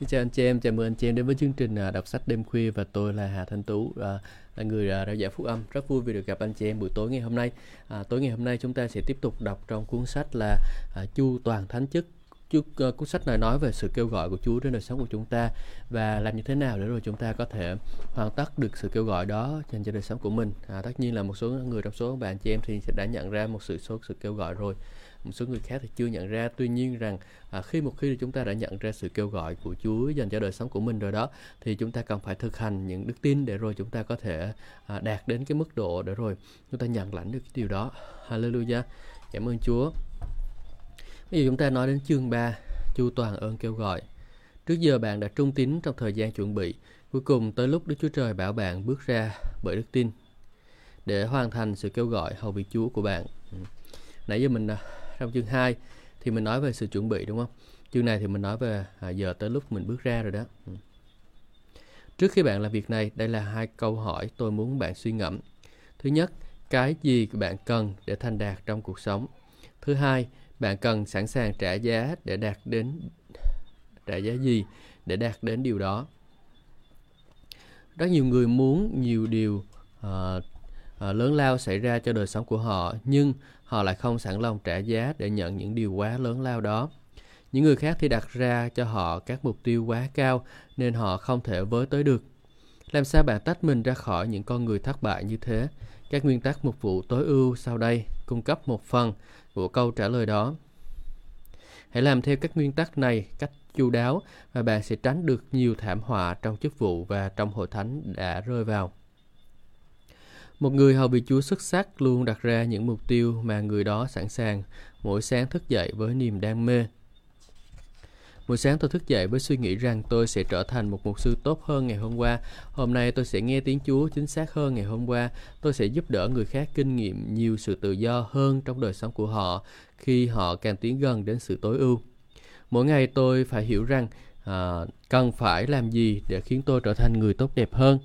[0.00, 1.90] Xin chào anh chị em, chào mừng anh chị em đến với chương trình à,
[1.90, 4.18] đọc sách đêm khuya và tôi là Hà Thanh Tú à,
[4.56, 5.62] là người à, đạo giả phúc âm.
[5.70, 7.52] Rất vui vì được gặp anh chị em buổi tối ngày hôm nay.
[7.88, 10.56] À, tối ngày hôm nay chúng ta sẽ tiếp tục đọc trong cuốn sách là
[10.94, 12.06] à, Chu Toàn Thánh Chức.
[12.50, 14.98] Chú, uh, cuốn sách này nói về sự kêu gọi của Chúa trên đời sống
[14.98, 15.50] của chúng ta
[15.90, 17.76] và làm như thế nào để rồi chúng ta có thể
[18.14, 20.52] hoàn tất được sự kêu gọi đó dành cho đời sống của mình.
[20.68, 23.04] À, tất nhiên là một số người trong số bạn chị em thì sẽ đã
[23.04, 24.74] nhận ra một sự số sự kêu gọi rồi
[25.28, 26.48] một số người khác thì chưa nhận ra.
[26.56, 27.18] Tuy nhiên rằng
[27.50, 30.28] à, khi một khi chúng ta đã nhận ra sự kêu gọi của Chúa dành
[30.28, 31.28] cho đời sống của mình rồi đó
[31.60, 34.16] thì chúng ta cần phải thực hành những đức tin để rồi chúng ta có
[34.16, 34.52] thể
[34.86, 36.36] à, đạt đến cái mức độ để rồi
[36.70, 37.90] chúng ta nhận lãnh được cái điều đó.
[38.28, 38.82] Hallelujah.
[39.32, 39.90] Cảm ơn Chúa.
[41.30, 42.58] Bây giờ chúng ta nói đến chương 3
[42.94, 44.02] Chu toàn ơn kêu gọi.
[44.66, 46.74] Trước giờ bạn đã trung tín trong thời gian chuẩn bị
[47.12, 50.10] cuối cùng tới lúc Đức Chúa Trời bảo bạn bước ra bởi đức tin
[51.06, 53.26] để hoàn thành sự kêu gọi hầu việc Chúa của bạn.
[53.52, 53.58] Ừ.
[54.28, 54.78] Nãy giờ mình à,
[55.18, 55.76] trong chương 2
[56.20, 57.50] thì mình nói về sự chuẩn bị đúng không?
[57.92, 60.44] Chương này thì mình nói về à, giờ tới lúc mình bước ra rồi đó.
[60.66, 60.72] Ừ.
[62.18, 65.12] Trước khi bạn làm việc này, đây là hai câu hỏi tôi muốn bạn suy
[65.12, 65.40] ngẫm.
[65.98, 66.32] Thứ nhất,
[66.70, 69.26] cái gì bạn cần để thành đạt trong cuộc sống?
[69.80, 70.28] Thứ hai,
[70.60, 73.00] bạn cần sẵn sàng trả giá để đạt đến
[74.06, 74.64] trả giá gì
[75.06, 76.06] để đạt đến điều đó?
[77.96, 79.64] Rất nhiều người muốn nhiều điều
[80.06, 80.44] uh,
[80.96, 83.34] uh, lớn lao xảy ra cho đời sống của họ, nhưng
[83.68, 86.90] họ lại không sẵn lòng trả giá để nhận những điều quá lớn lao đó.
[87.52, 90.44] Những người khác thì đặt ra cho họ các mục tiêu quá cao
[90.76, 92.22] nên họ không thể với tới được.
[92.90, 95.68] Làm sao bạn tách mình ra khỏi những con người thất bại như thế?
[96.10, 99.12] Các nguyên tắc mục vụ tối ưu sau đây cung cấp một phần
[99.54, 100.54] của câu trả lời đó.
[101.90, 104.22] Hãy làm theo các nguyên tắc này cách chu đáo
[104.52, 108.12] và bạn sẽ tránh được nhiều thảm họa trong chức vụ và trong hội thánh
[108.16, 108.92] đã rơi vào.
[110.60, 113.84] Một người hầu vị Chúa xuất sắc luôn đặt ra những mục tiêu mà người
[113.84, 114.62] đó sẵn sàng
[115.02, 116.86] mỗi sáng thức dậy với niềm đam mê.
[118.48, 121.20] Mỗi sáng tôi thức dậy với suy nghĩ rằng tôi sẽ trở thành một mục
[121.20, 122.40] sư tốt hơn ngày hôm qua.
[122.72, 125.30] Hôm nay tôi sẽ nghe tiếng Chúa chính xác hơn ngày hôm qua.
[125.60, 128.94] Tôi sẽ giúp đỡ người khác kinh nghiệm nhiều sự tự do hơn trong đời
[128.94, 129.64] sống của họ
[129.98, 132.00] khi họ càng tiến gần đến sự tối ưu.
[132.70, 134.08] Mỗi ngày tôi phải hiểu rằng
[134.44, 137.98] à, cần phải làm gì để khiến tôi trở thành người tốt đẹp hơn.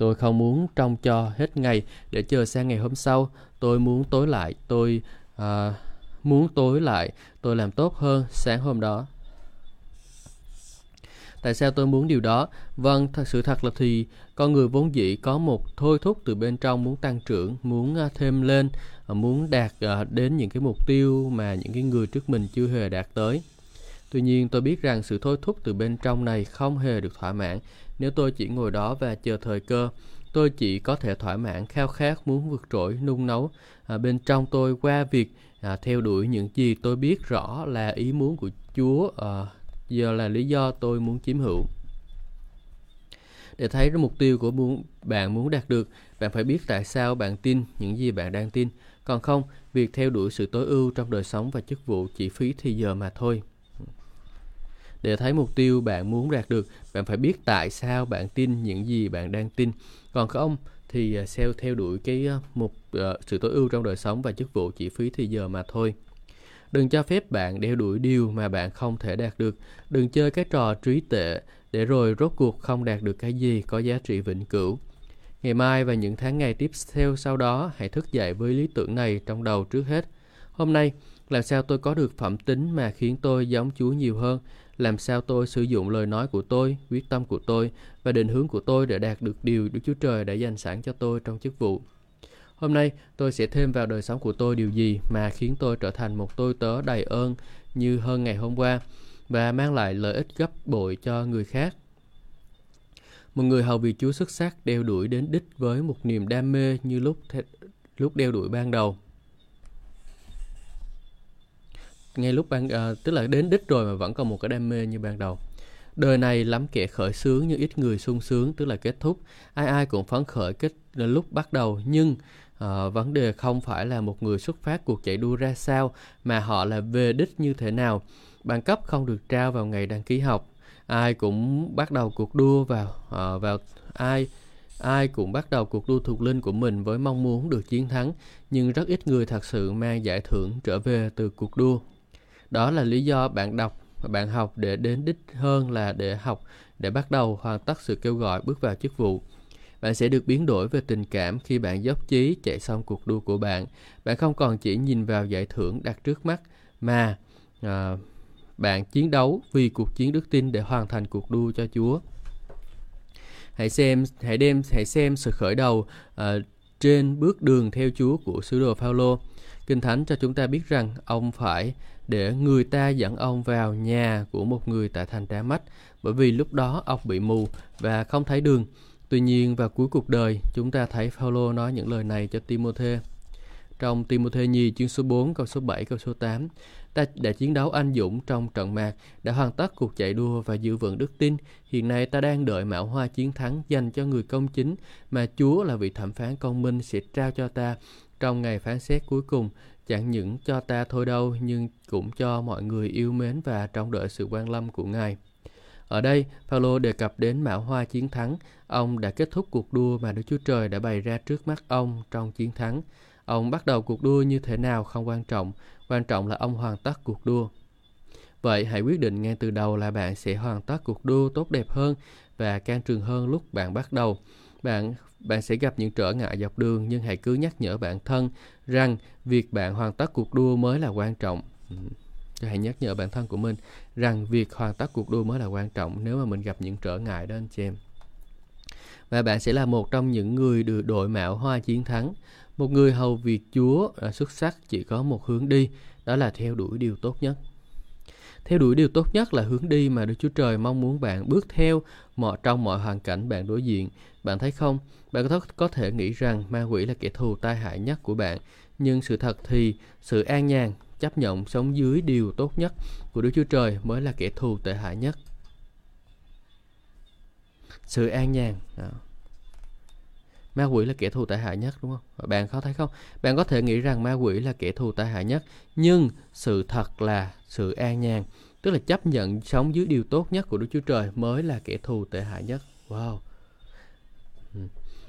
[0.00, 3.30] Tôi không muốn trông cho hết ngày để chờ sang ngày hôm sau.
[3.58, 5.02] Tôi muốn tối lại, tôi
[5.36, 5.74] à,
[6.22, 9.06] muốn tối lại, tôi làm tốt hơn sáng hôm đó.
[11.42, 12.48] Tại sao tôi muốn điều đó?
[12.76, 16.34] Vâng, thật sự thật là thì con người vốn dĩ có một thôi thúc từ
[16.34, 18.70] bên trong muốn tăng trưởng, muốn à, thêm lên,
[19.06, 22.48] à, muốn đạt à, đến những cái mục tiêu mà những cái người trước mình
[22.54, 23.42] chưa hề đạt tới.
[24.10, 27.14] Tuy nhiên tôi biết rằng sự thôi thúc từ bên trong này không hề được
[27.14, 27.58] thỏa mãn.
[27.98, 29.88] Nếu tôi chỉ ngồi đó và chờ thời cơ.
[30.32, 33.50] Tôi chỉ có thể thỏa mãn khao khát muốn vượt trội nung nấu.
[33.86, 37.88] À, bên trong tôi qua việc à, theo đuổi những gì tôi biết rõ là
[37.88, 39.46] ý muốn của Chúa à,
[39.88, 41.64] giờ là lý do tôi muốn chiếm hữu.
[43.58, 45.88] Để thấy mục tiêu của muốn, bạn muốn đạt được
[46.20, 48.68] bạn phải biết tại sao bạn tin những gì bạn đang tin.
[49.04, 49.42] Còn không
[49.72, 52.72] việc theo đuổi sự tối ưu trong đời sống và chức vụ chỉ phí thì
[52.72, 53.42] giờ mà thôi
[55.02, 56.66] để thấy mục tiêu bạn muốn đạt được.
[56.94, 59.72] Bạn phải biết tại sao bạn tin những gì bạn đang tin.
[60.12, 60.56] Còn không
[60.88, 64.22] thì à, sale theo đuổi cái à, mục uh, sự tối ưu trong đời sống
[64.22, 65.94] và chức vụ chỉ phí thì giờ mà thôi.
[66.72, 69.56] Đừng cho phép bạn đeo đuổi điều mà bạn không thể đạt được.
[69.90, 73.62] Đừng chơi cái trò trí tệ để rồi rốt cuộc không đạt được cái gì
[73.62, 74.78] có giá trị vĩnh cửu.
[75.42, 78.68] Ngày mai và những tháng ngày tiếp theo sau đó hãy thức dậy với lý
[78.74, 80.06] tưởng này trong đầu trước hết.
[80.52, 80.92] Hôm nay
[81.28, 84.38] làm sao tôi có được phẩm tính mà khiến tôi giống Chúa nhiều hơn?
[84.80, 87.70] Làm sao tôi sử dụng lời nói của tôi, quyết tâm của tôi
[88.02, 90.82] và định hướng của tôi để đạt được điều Đức Chúa Trời đã dành sẵn
[90.82, 91.82] cho tôi trong chức vụ?
[92.54, 95.76] Hôm nay tôi sẽ thêm vào đời sống của tôi điều gì mà khiến tôi
[95.76, 97.34] trở thành một tôi tớ đầy ơn
[97.74, 98.80] như hơn ngày hôm qua
[99.28, 101.74] và mang lại lợi ích gấp bội cho người khác.
[103.34, 106.52] Một người hầu việc Chúa xuất sắc đeo đuổi đến đích với một niềm đam
[106.52, 107.16] mê như lúc
[107.96, 108.96] lúc đeo đuổi ban đầu
[112.16, 114.68] ngay lúc ban à, tức là đến đích rồi mà vẫn còn một cái đam
[114.68, 115.38] mê như ban đầu.
[115.96, 119.20] Đời này lắm kẻ khởi sướng nhưng ít người sung sướng tức là kết thúc.
[119.54, 121.80] Ai ai cũng phấn khởi kết ờ, lúc bắt đầu.
[121.84, 122.16] Nhưng
[122.58, 125.94] à, vấn đề không phải là một người xuất phát cuộc chạy đua ra sao
[126.24, 128.02] mà họ là về đích như thế nào.
[128.44, 130.50] Bằng cấp không được trao vào ngày đăng ký học.
[130.86, 133.58] Ai cũng bắt đầu cuộc đua vào à, vào
[133.92, 134.28] ai
[134.80, 137.88] ai cũng bắt đầu cuộc đua thuộc linh của mình với mong muốn được chiến
[137.88, 138.12] thắng.
[138.50, 141.80] Nhưng rất ít người thật sự mang giải thưởng trở về từ cuộc đua
[142.50, 146.16] đó là lý do bạn đọc và bạn học để đến đích hơn là để
[146.16, 146.40] học
[146.78, 149.22] để bắt đầu hoàn tất sự kêu gọi bước vào chức vụ.
[149.80, 153.06] Bạn sẽ được biến đổi về tình cảm khi bạn dốc chí chạy xong cuộc
[153.06, 153.66] đua của bạn.
[154.04, 156.40] Bạn không còn chỉ nhìn vào giải thưởng đặt trước mắt
[156.80, 157.18] mà
[157.60, 157.96] à,
[158.58, 162.00] bạn chiến đấu vì cuộc chiến đức tin để hoàn thành cuộc đua cho Chúa.
[163.52, 165.86] Hãy xem, hãy đem, hãy xem sự khởi đầu
[166.20, 166.24] uh,
[166.80, 169.20] trên bước đường theo Chúa của sứ đồ Phaolô.
[169.70, 171.74] Kinh Thánh cho chúng ta biết rằng ông phải
[172.08, 175.62] để người ta dẫn ông vào nhà của một người tại thành Đa Mách,
[176.02, 177.48] bởi vì lúc đó ông bị mù
[177.80, 178.64] và không thấy đường.
[179.08, 182.38] Tuy nhiên vào cuối cuộc đời, chúng ta thấy Phaolô nói những lời này cho
[182.38, 182.98] Timôthê.
[183.78, 186.48] Trong Timôthê nhì chương số 4 câu số 7 câu số 8,
[186.94, 188.92] ta đã chiến đấu anh dũng trong trận mạc,
[189.22, 191.36] đã hoàn tất cuộc chạy đua và giữ vững đức tin.
[191.64, 194.74] Hiện nay ta đang đợi mạo hoa chiến thắng dành cho người công chính
[195.10, 197.76] mà Chúa là vị thẩm phán công minh sẽ trao cho ta
[198.20, 199.48] trong ngày phán xét cuối cùng
[199.86, 203.90] chẳng những cho ta thôi đâu nhưng cũng cho mọi người yêu mến và trông
[203.90, 205.16] đợi sự quan lâm của Ngài.
[205.88, 208.36] Ở đây, Paulo đề cập đến mão hoa chiến thắng.
[208.66, 211.64] Ông đã kết thúc cuộc đua mà Đức Chúa Trời đã bày ra trước mắt
[211.68, 212.82] ông trong chiến thắng.
[213.24, 215.52] Ông bắt đầu cuộc đua như thế nào không quan trọng,
[215.88, 217.48] quan trọng là ông hoàn tất cuộc đua.
[218.42, 221.50] Vậy hãy quyết định ngay từ đầu là bạn sẽ hoàn tất cuộc đua tốt
[221.50, 221.94] đẹp hơn
[222.36, 224.18] và can trường hơn lúc bạn bắt đầu.
[224.62, 227.98] Bạn bạn sẽ gặp những trở ngại dọc đường nhưng hãy cứ nhắc nhở bản
[228.04, 228.30] thân
[228.66, 231.42] rằng việc bạn hoàn tất cuộc đua mới là quan trọng.
[231.70, 231.76] Ừ.
[232.42, 233.56] Hãy nhắc nhở bản thân của mình
[233.96, 236.76] rằng việc hoàn tất cuộc đua mới là quan trọng nếu mà mình gặp những
[236.82, 237.76] trở ngại đó anh chị em.
[239.10, 242.12] Và bạn sẽ là một trong những người được đội mạo hoa chiến thắng.
[242.56, 245.70] Một người hầu việc Chúa à, xuất sắc chỉ có một hướng đi,
[246.04, 247.36] đó là theo đuổi điều tốt nhất.
[248.44, 251.28] Theo đuổi điều tốt nhất là hướng đi mà Đức Chúa Trời mong muốn bạn
[251.28, 251.82] bước theo
[252.16, 253.88] mọi trong mọi hoàn cảnh bạn đối diện.
[254.24, 254.78] Bạn thấy không?
[255.12, 258.14] Bạn có, có thể nghĩ rằng ma quỷ là kẻ thù tai hại nhất của
[258.14, 258.38] bạn,
[258.78, 262.72] nhưng sự thật thì sự an nhàn, chấp nhận sống dưới điều tốt nhất
[263.12, 265.18] của Đức Chúa Trời mới là kẻ thù tệ hại nhất.
[267.86, 268.54] Sự an nhàn.
[268.76, 268.88] Đó.
[270.60, 272.28] Ma quỷ là kẻ thù tệ hại nhất đúng không?
[272.28, 272.90] Bạn có thấy không?
[273.22, 275.44] Bạn có thể nghĩ rằng ma quỷ là kẻ thù tệ hại nhất,
[275.76, 278.24] nhưng sự thật là sự an nhàn,
[278.62, 281.58] tức là chấp nhận sống dưới điều tốt nhất của Đức Chúa Trời mới là
[281.64, 282.62] kẻ thù tệ hại nhất.
[282.88, 283.18] Wow.
[284.54, 284.60] Ừ.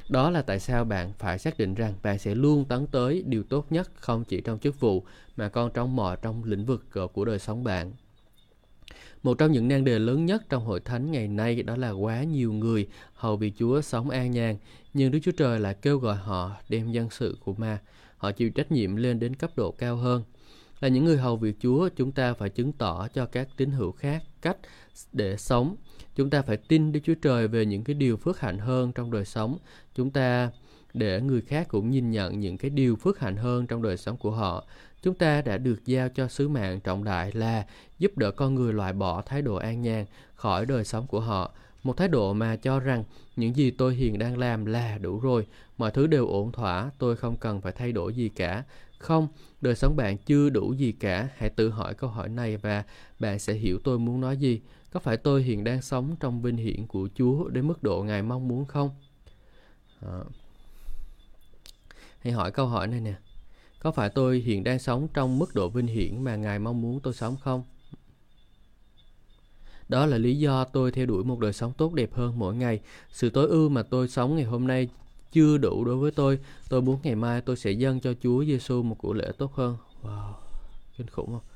[0.09, 3.43] Đó là tại sao bạn phải xác định rằng bạn sẽ luôn tấn tới điều
[3.43, 5.03] tốt nhất không chỉ trong chức vụ
[5.37, 7.91] mà còn trong mọi trong lĩnh vực của đời sống bạn.
[9.23, 12.23] Một trong những nan đề lớn nhất trong hội thánh ngày nay đó là quá
[12.23, 14.57] nhiều người hầu vì Chúa sống an nhàn,
[14.93, 17.79] nhưng Đức Chúa Trời lại kêu gọi họ đem dân sự của ma.
[18.17, 20.23] Họ chịu trách nhiệm lên đến cấp độ cao hơn.
[20.79, 23.91] Là những người hầu việc Chúa, chúng ta phải chứng tỏ cho các tín hữu
[23.91, 24.57] khác cách
[25.13, 25.75] để sống.
[26.15, 29.11] Chúng ta phải tin Đức Chúa Trời về những cái điều phước hạnh hơn trong
[29.11, 29.57] đời sống.
[29.95, 30.51] Chúng ta
[30.93, 34.17] để người khác cũng nhìn nhận những cái điều phước hạnh hơn trong đời sống
[34.17, 34.65] của họ.
[35.01, 37.65] Chúng ta đã được giao cho sứ mạng trọng đại là
[37.99, 40.05] giúp đỡ con người loại bỏ thái độ an nhàn
[40.35, 41.51] khỏi đời sống của họ.
[41.83, 43.03] Một thái độ mà cho rằng
[43.35, 45.47] những gì tôi hiện đang làm là đủ rồi,
[45.77, 48.63] mọi thứ đều ổn thỏa, tôi không cần phải thay đổi gì cả.
[48.97, 49.27] Không,
[49.61, 52.83] đời sống bạn chưa đủ gì cả, hãy tự hỏi câu hỏi này và
[53.19, 54.61] bạn sẽ hiểu tôi muốn nói gì.
[54.91, 58.21] Có phải tôi hiện đang sống trong vinh hiển của Chúa đến mức độ Ngài
[58.21, 58.89] mong muốn không?
[60.01, 60.19] À.
[62.19, 63.13] Hãy hỏi câu hỏi này nè.
[63.79, 66.99] Có phải tôi hiện đang sống trong mức độ vinh hiển mà Ngài mong muốn
[66.99, 67.63] tôi sống không?
[69.89, 72.79] Đó là lý do tôi theo đuổi một đời sống tốt đẹp hơn mỗi ngày.
[73.11, 74.89] Sự tối ưu mà tôi sống ngày hôm nay
[75.31, 76.39] chưa đủ đối với tôi.
[76.69, 79.77] Tôi muốn ngày mai tôi sẽ dâng cho Chúa Giêsu một của lễ tốt hơn.
[80.03, 80.33] Wow,
[80.97, 81.50] kinh khủng không?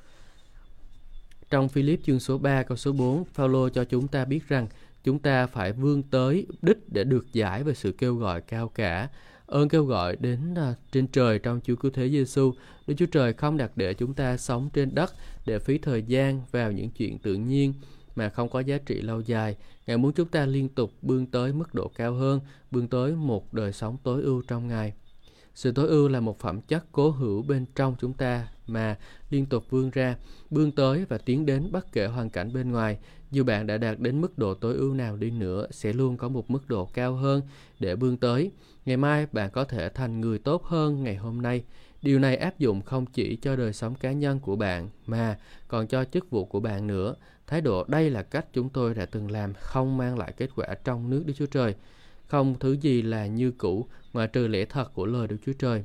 [1.55, 4.67] Trong Philip chương số 3 câu số 4, Phaolô cho chúng ta biết rằng
[5.03, 9.09] chúng ta phải vươn tới đích để được giải về sự kêu gọi cao cả
[9.45, 12.53] ơn kêu gọi đến à, trên trời trong Chúa Cứu Thế Giêsu.
[12.87, 15.13] Đức Chúa Trời không đặt để chúng ta sống trên đất
[15.45, 17.73] để phí thời gian vào những chuyện tự nhiên
[18.15, 19.57] mà không có giá trị lâu dài.
[19.87, 22.39] Ngài muốn chúng ta liên tục bươn tới mức độ cao hơn,
[22.71, 24.93] bươn tới một đời sống tối ưu trong Ngài.
[25.53, 28.97] Sự tối ưu là một phẩm chất cố hữu bên trong chúng ta mà
[29.29, 30.15] liên tục vươn ra,
[30.49, 32.97] bươn tới và tiến đến bất kể hoàn cảnh bên ngoài.
[33.31, 36.29] Dù bạn đã đạt đến mức độ tối ưu nào đi nữa, sẽ luôn có
[36.29, 37.41] một mức độ cao hơn
[37.79, 38.51] để bươn tới.
[38.85, 41.63] Ngày mai bạn có thể thành người tốt hơn ngày hôm nay.
[42.01, 45.87] Điều này áp dụng không chỉ cho đời sống cá nhân của bạn mà còn
[45.87, 47.15] cho chức vụ của bạn nữa.
[47.47, 50.67] Thái độ đây là cách chúng tôi đã từng làm không mang lại kết quả
[50.83, 51.75] trong nước Đức Chúa Trời.
[52.27, 55.83] Không thứ gì là như cũ ngoại trừ lẽ thật của lời Đức Chúa Trời.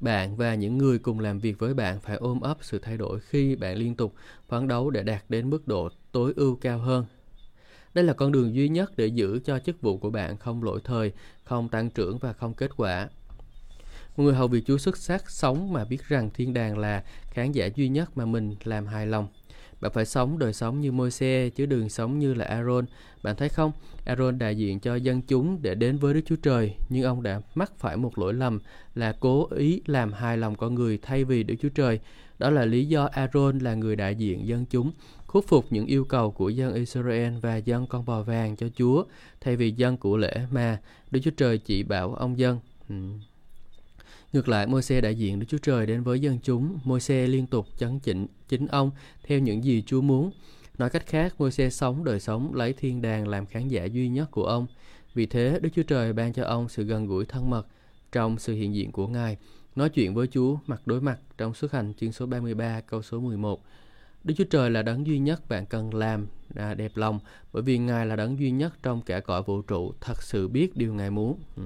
[0.00, 3.20] Bạn và những người cùng làm việc với bạn phải ôm ấp sự thay đổi
[3.20, 4.14] khi bạn liên tục
[4.48, 7.06] phấn đấu để đạt đến mức độ tối ưu cao hơn.
[7.94, 10.80] Đây là con đường duy nhất để giữ cho chức vụ của bạn không lỗi
[10.84, 11.12] thời,
[11.44, 13.08] không tăng trưởng và không kết quả.
[14.16, 17.52] Một người hầu việc Chúa xuất sắc sống mà biết rằng thiên đàng là khán
[17.52, 19.28] giả duy nhất mà mình làm hài lòng.
[19.84, 22.84] Bạn phải sống đời sống như Môi-se chứ đừng sống như là Aaron.
[23.22, 23.72] Bạn thấy không?
[24.04, 27.40] Aaron đại diện cho dân chúng để đến với Đức Chúa Trời, nhưng ông đã
[27.54, 28.60] mắc phải một lỗi lầm
[28.94, 32.00] là cố ý làm hài lòng con người thay vì Đức Chúa Trời.
[32.38, 34.92] Đó là lý do Aaron là người đại diện dân chúng,
[35.26, 39.04] khuất phục những yêu cầu của dân Israel và dân con bò vàng cho Chúa,
[39.40, 40.78] thay vì dân của lễ mà
[41.10, 42.58] Đức Chúa Trời chỉ bảo ông dân.
[42.88, 42.94] Ừ.
[44.34, 46.78] Ngược lại, Môi-se đại diện Đức Chúa Trời đến với dân chúng.
[46.84, 48.90] Môi-se liên tục chấn chỉnh chính ông
[49.22, 50.30] theo những gì Chúa muốn.
[50.78, 54.30] Nói cách khác, Môi-se sống đời sống lấy thiên đàng làm khán giả duy nhất
[54.30, 54.66] của ông.
[55.14, 57.66] Vì thế, Đức Chúa Trời ban cho ông sự gần gũi thân mật
[58.12, 59.36] trong sự hiện diện của Ngài.
[59.76, 63.20] Nói chuyện với Chúa mặt đối mặt trong xuất hành chương số 33 câu số
[63.20, 63.64] 11.
[64.24, 67.20] Đức Chúa Trời là đấng duy nhất bạn cần làm à, đẹp lòng
[67.52, 70.76] bởi vì Ngài là đấng duy nhất trong cả cõi vũ trụ thật sự biết
[70.76, 71.38] điều Ngài muốn.
[71.56, 71.62] Ừ.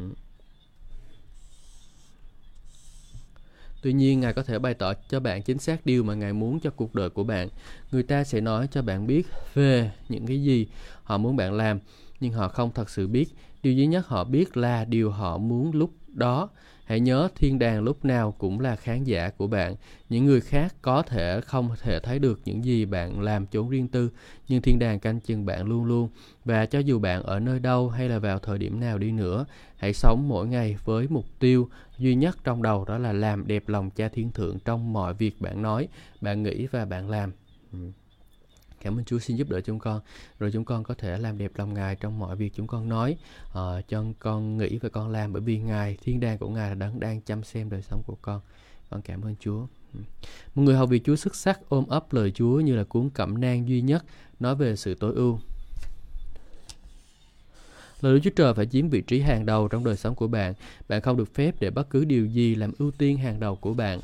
[3.82, 6.60] Tuy nhiên, Ngài có thể bày tỏ cho bạn chính xác điều mà Ngài muốn
[6.60, 7.48] cho cuộc đời của bạn.
[7.92, 10.66] Người ta sẽ nói cho bạn biết về những cái gì
[11.02, 11.78] họ muốn bạn làm,
[12.20, 13.28] nhưng họ không thật sự biết.
[13.62, 16.48] Điều duy nhất họ biết là điều họ muốn lúc đó.
[16.88, 19.74] Hãy nhớ thiên đàng lúc nào cũng là khán giả của bạn.
[20.08, 23.88] Những người khác có thể không thể thấy được những gì bạn làm chốn riêng
[23.88, 24.10] tư,
[24.48, 26.08] nhưng thiên đàng canh chừng bạn luôn luôn.
[26.44, 29.46] Và cho dù bạn ở nơi đâu hay là vào thời điểm nào đi nữa,
[29.76, 31.68] hãy sống mỗi ngày với mục tiêu
[31.98, 35.40] duy nhất trong đầu đó là làm đẹp lòng cha thiên thượng trong mọi việc
[35.40, 35.88] bạn nói,
[36.20, 37.32] bạn nghĩ và bạn làm.
[37.72, 37.78] Ừ.
[38.82, 40.00] Cảm ơn Chúa xin giúp đỡ chúng con.
[40.38, 43.16] Rồi chúng con có thể làm đẹp lòng Ngài trong mọi việc chúng con nói,
[43.48, 46.74] uh, cho con nghĩ và con làm bởi vì Ngài, thiên đàng của Ngài là
[46.74, 48.40] đang đang chăm xem đời sống của con.
[48.90, 49.66] Con cảm ơn Chúa.
[49.94, 50.00] Ừ.
[50.54, 53.40] Một người hầu việc Chúa xuất sắc ôm ấp lời Chúa như là cuốn cẩm
[53.40, 54.04] nang duy nhất
[54.40, 55.38] nói về sự tối ưu.
[58.00, 60.54] Lời Đức Chúa Trời phải chiếm vị trí hàng đầu trong đời sống của bạn.
[60.88, 63.74] Bạn không được phép để bất cứ điều gì làm ưu tiên hàng đầu của
[63.74, 64.00] bạn.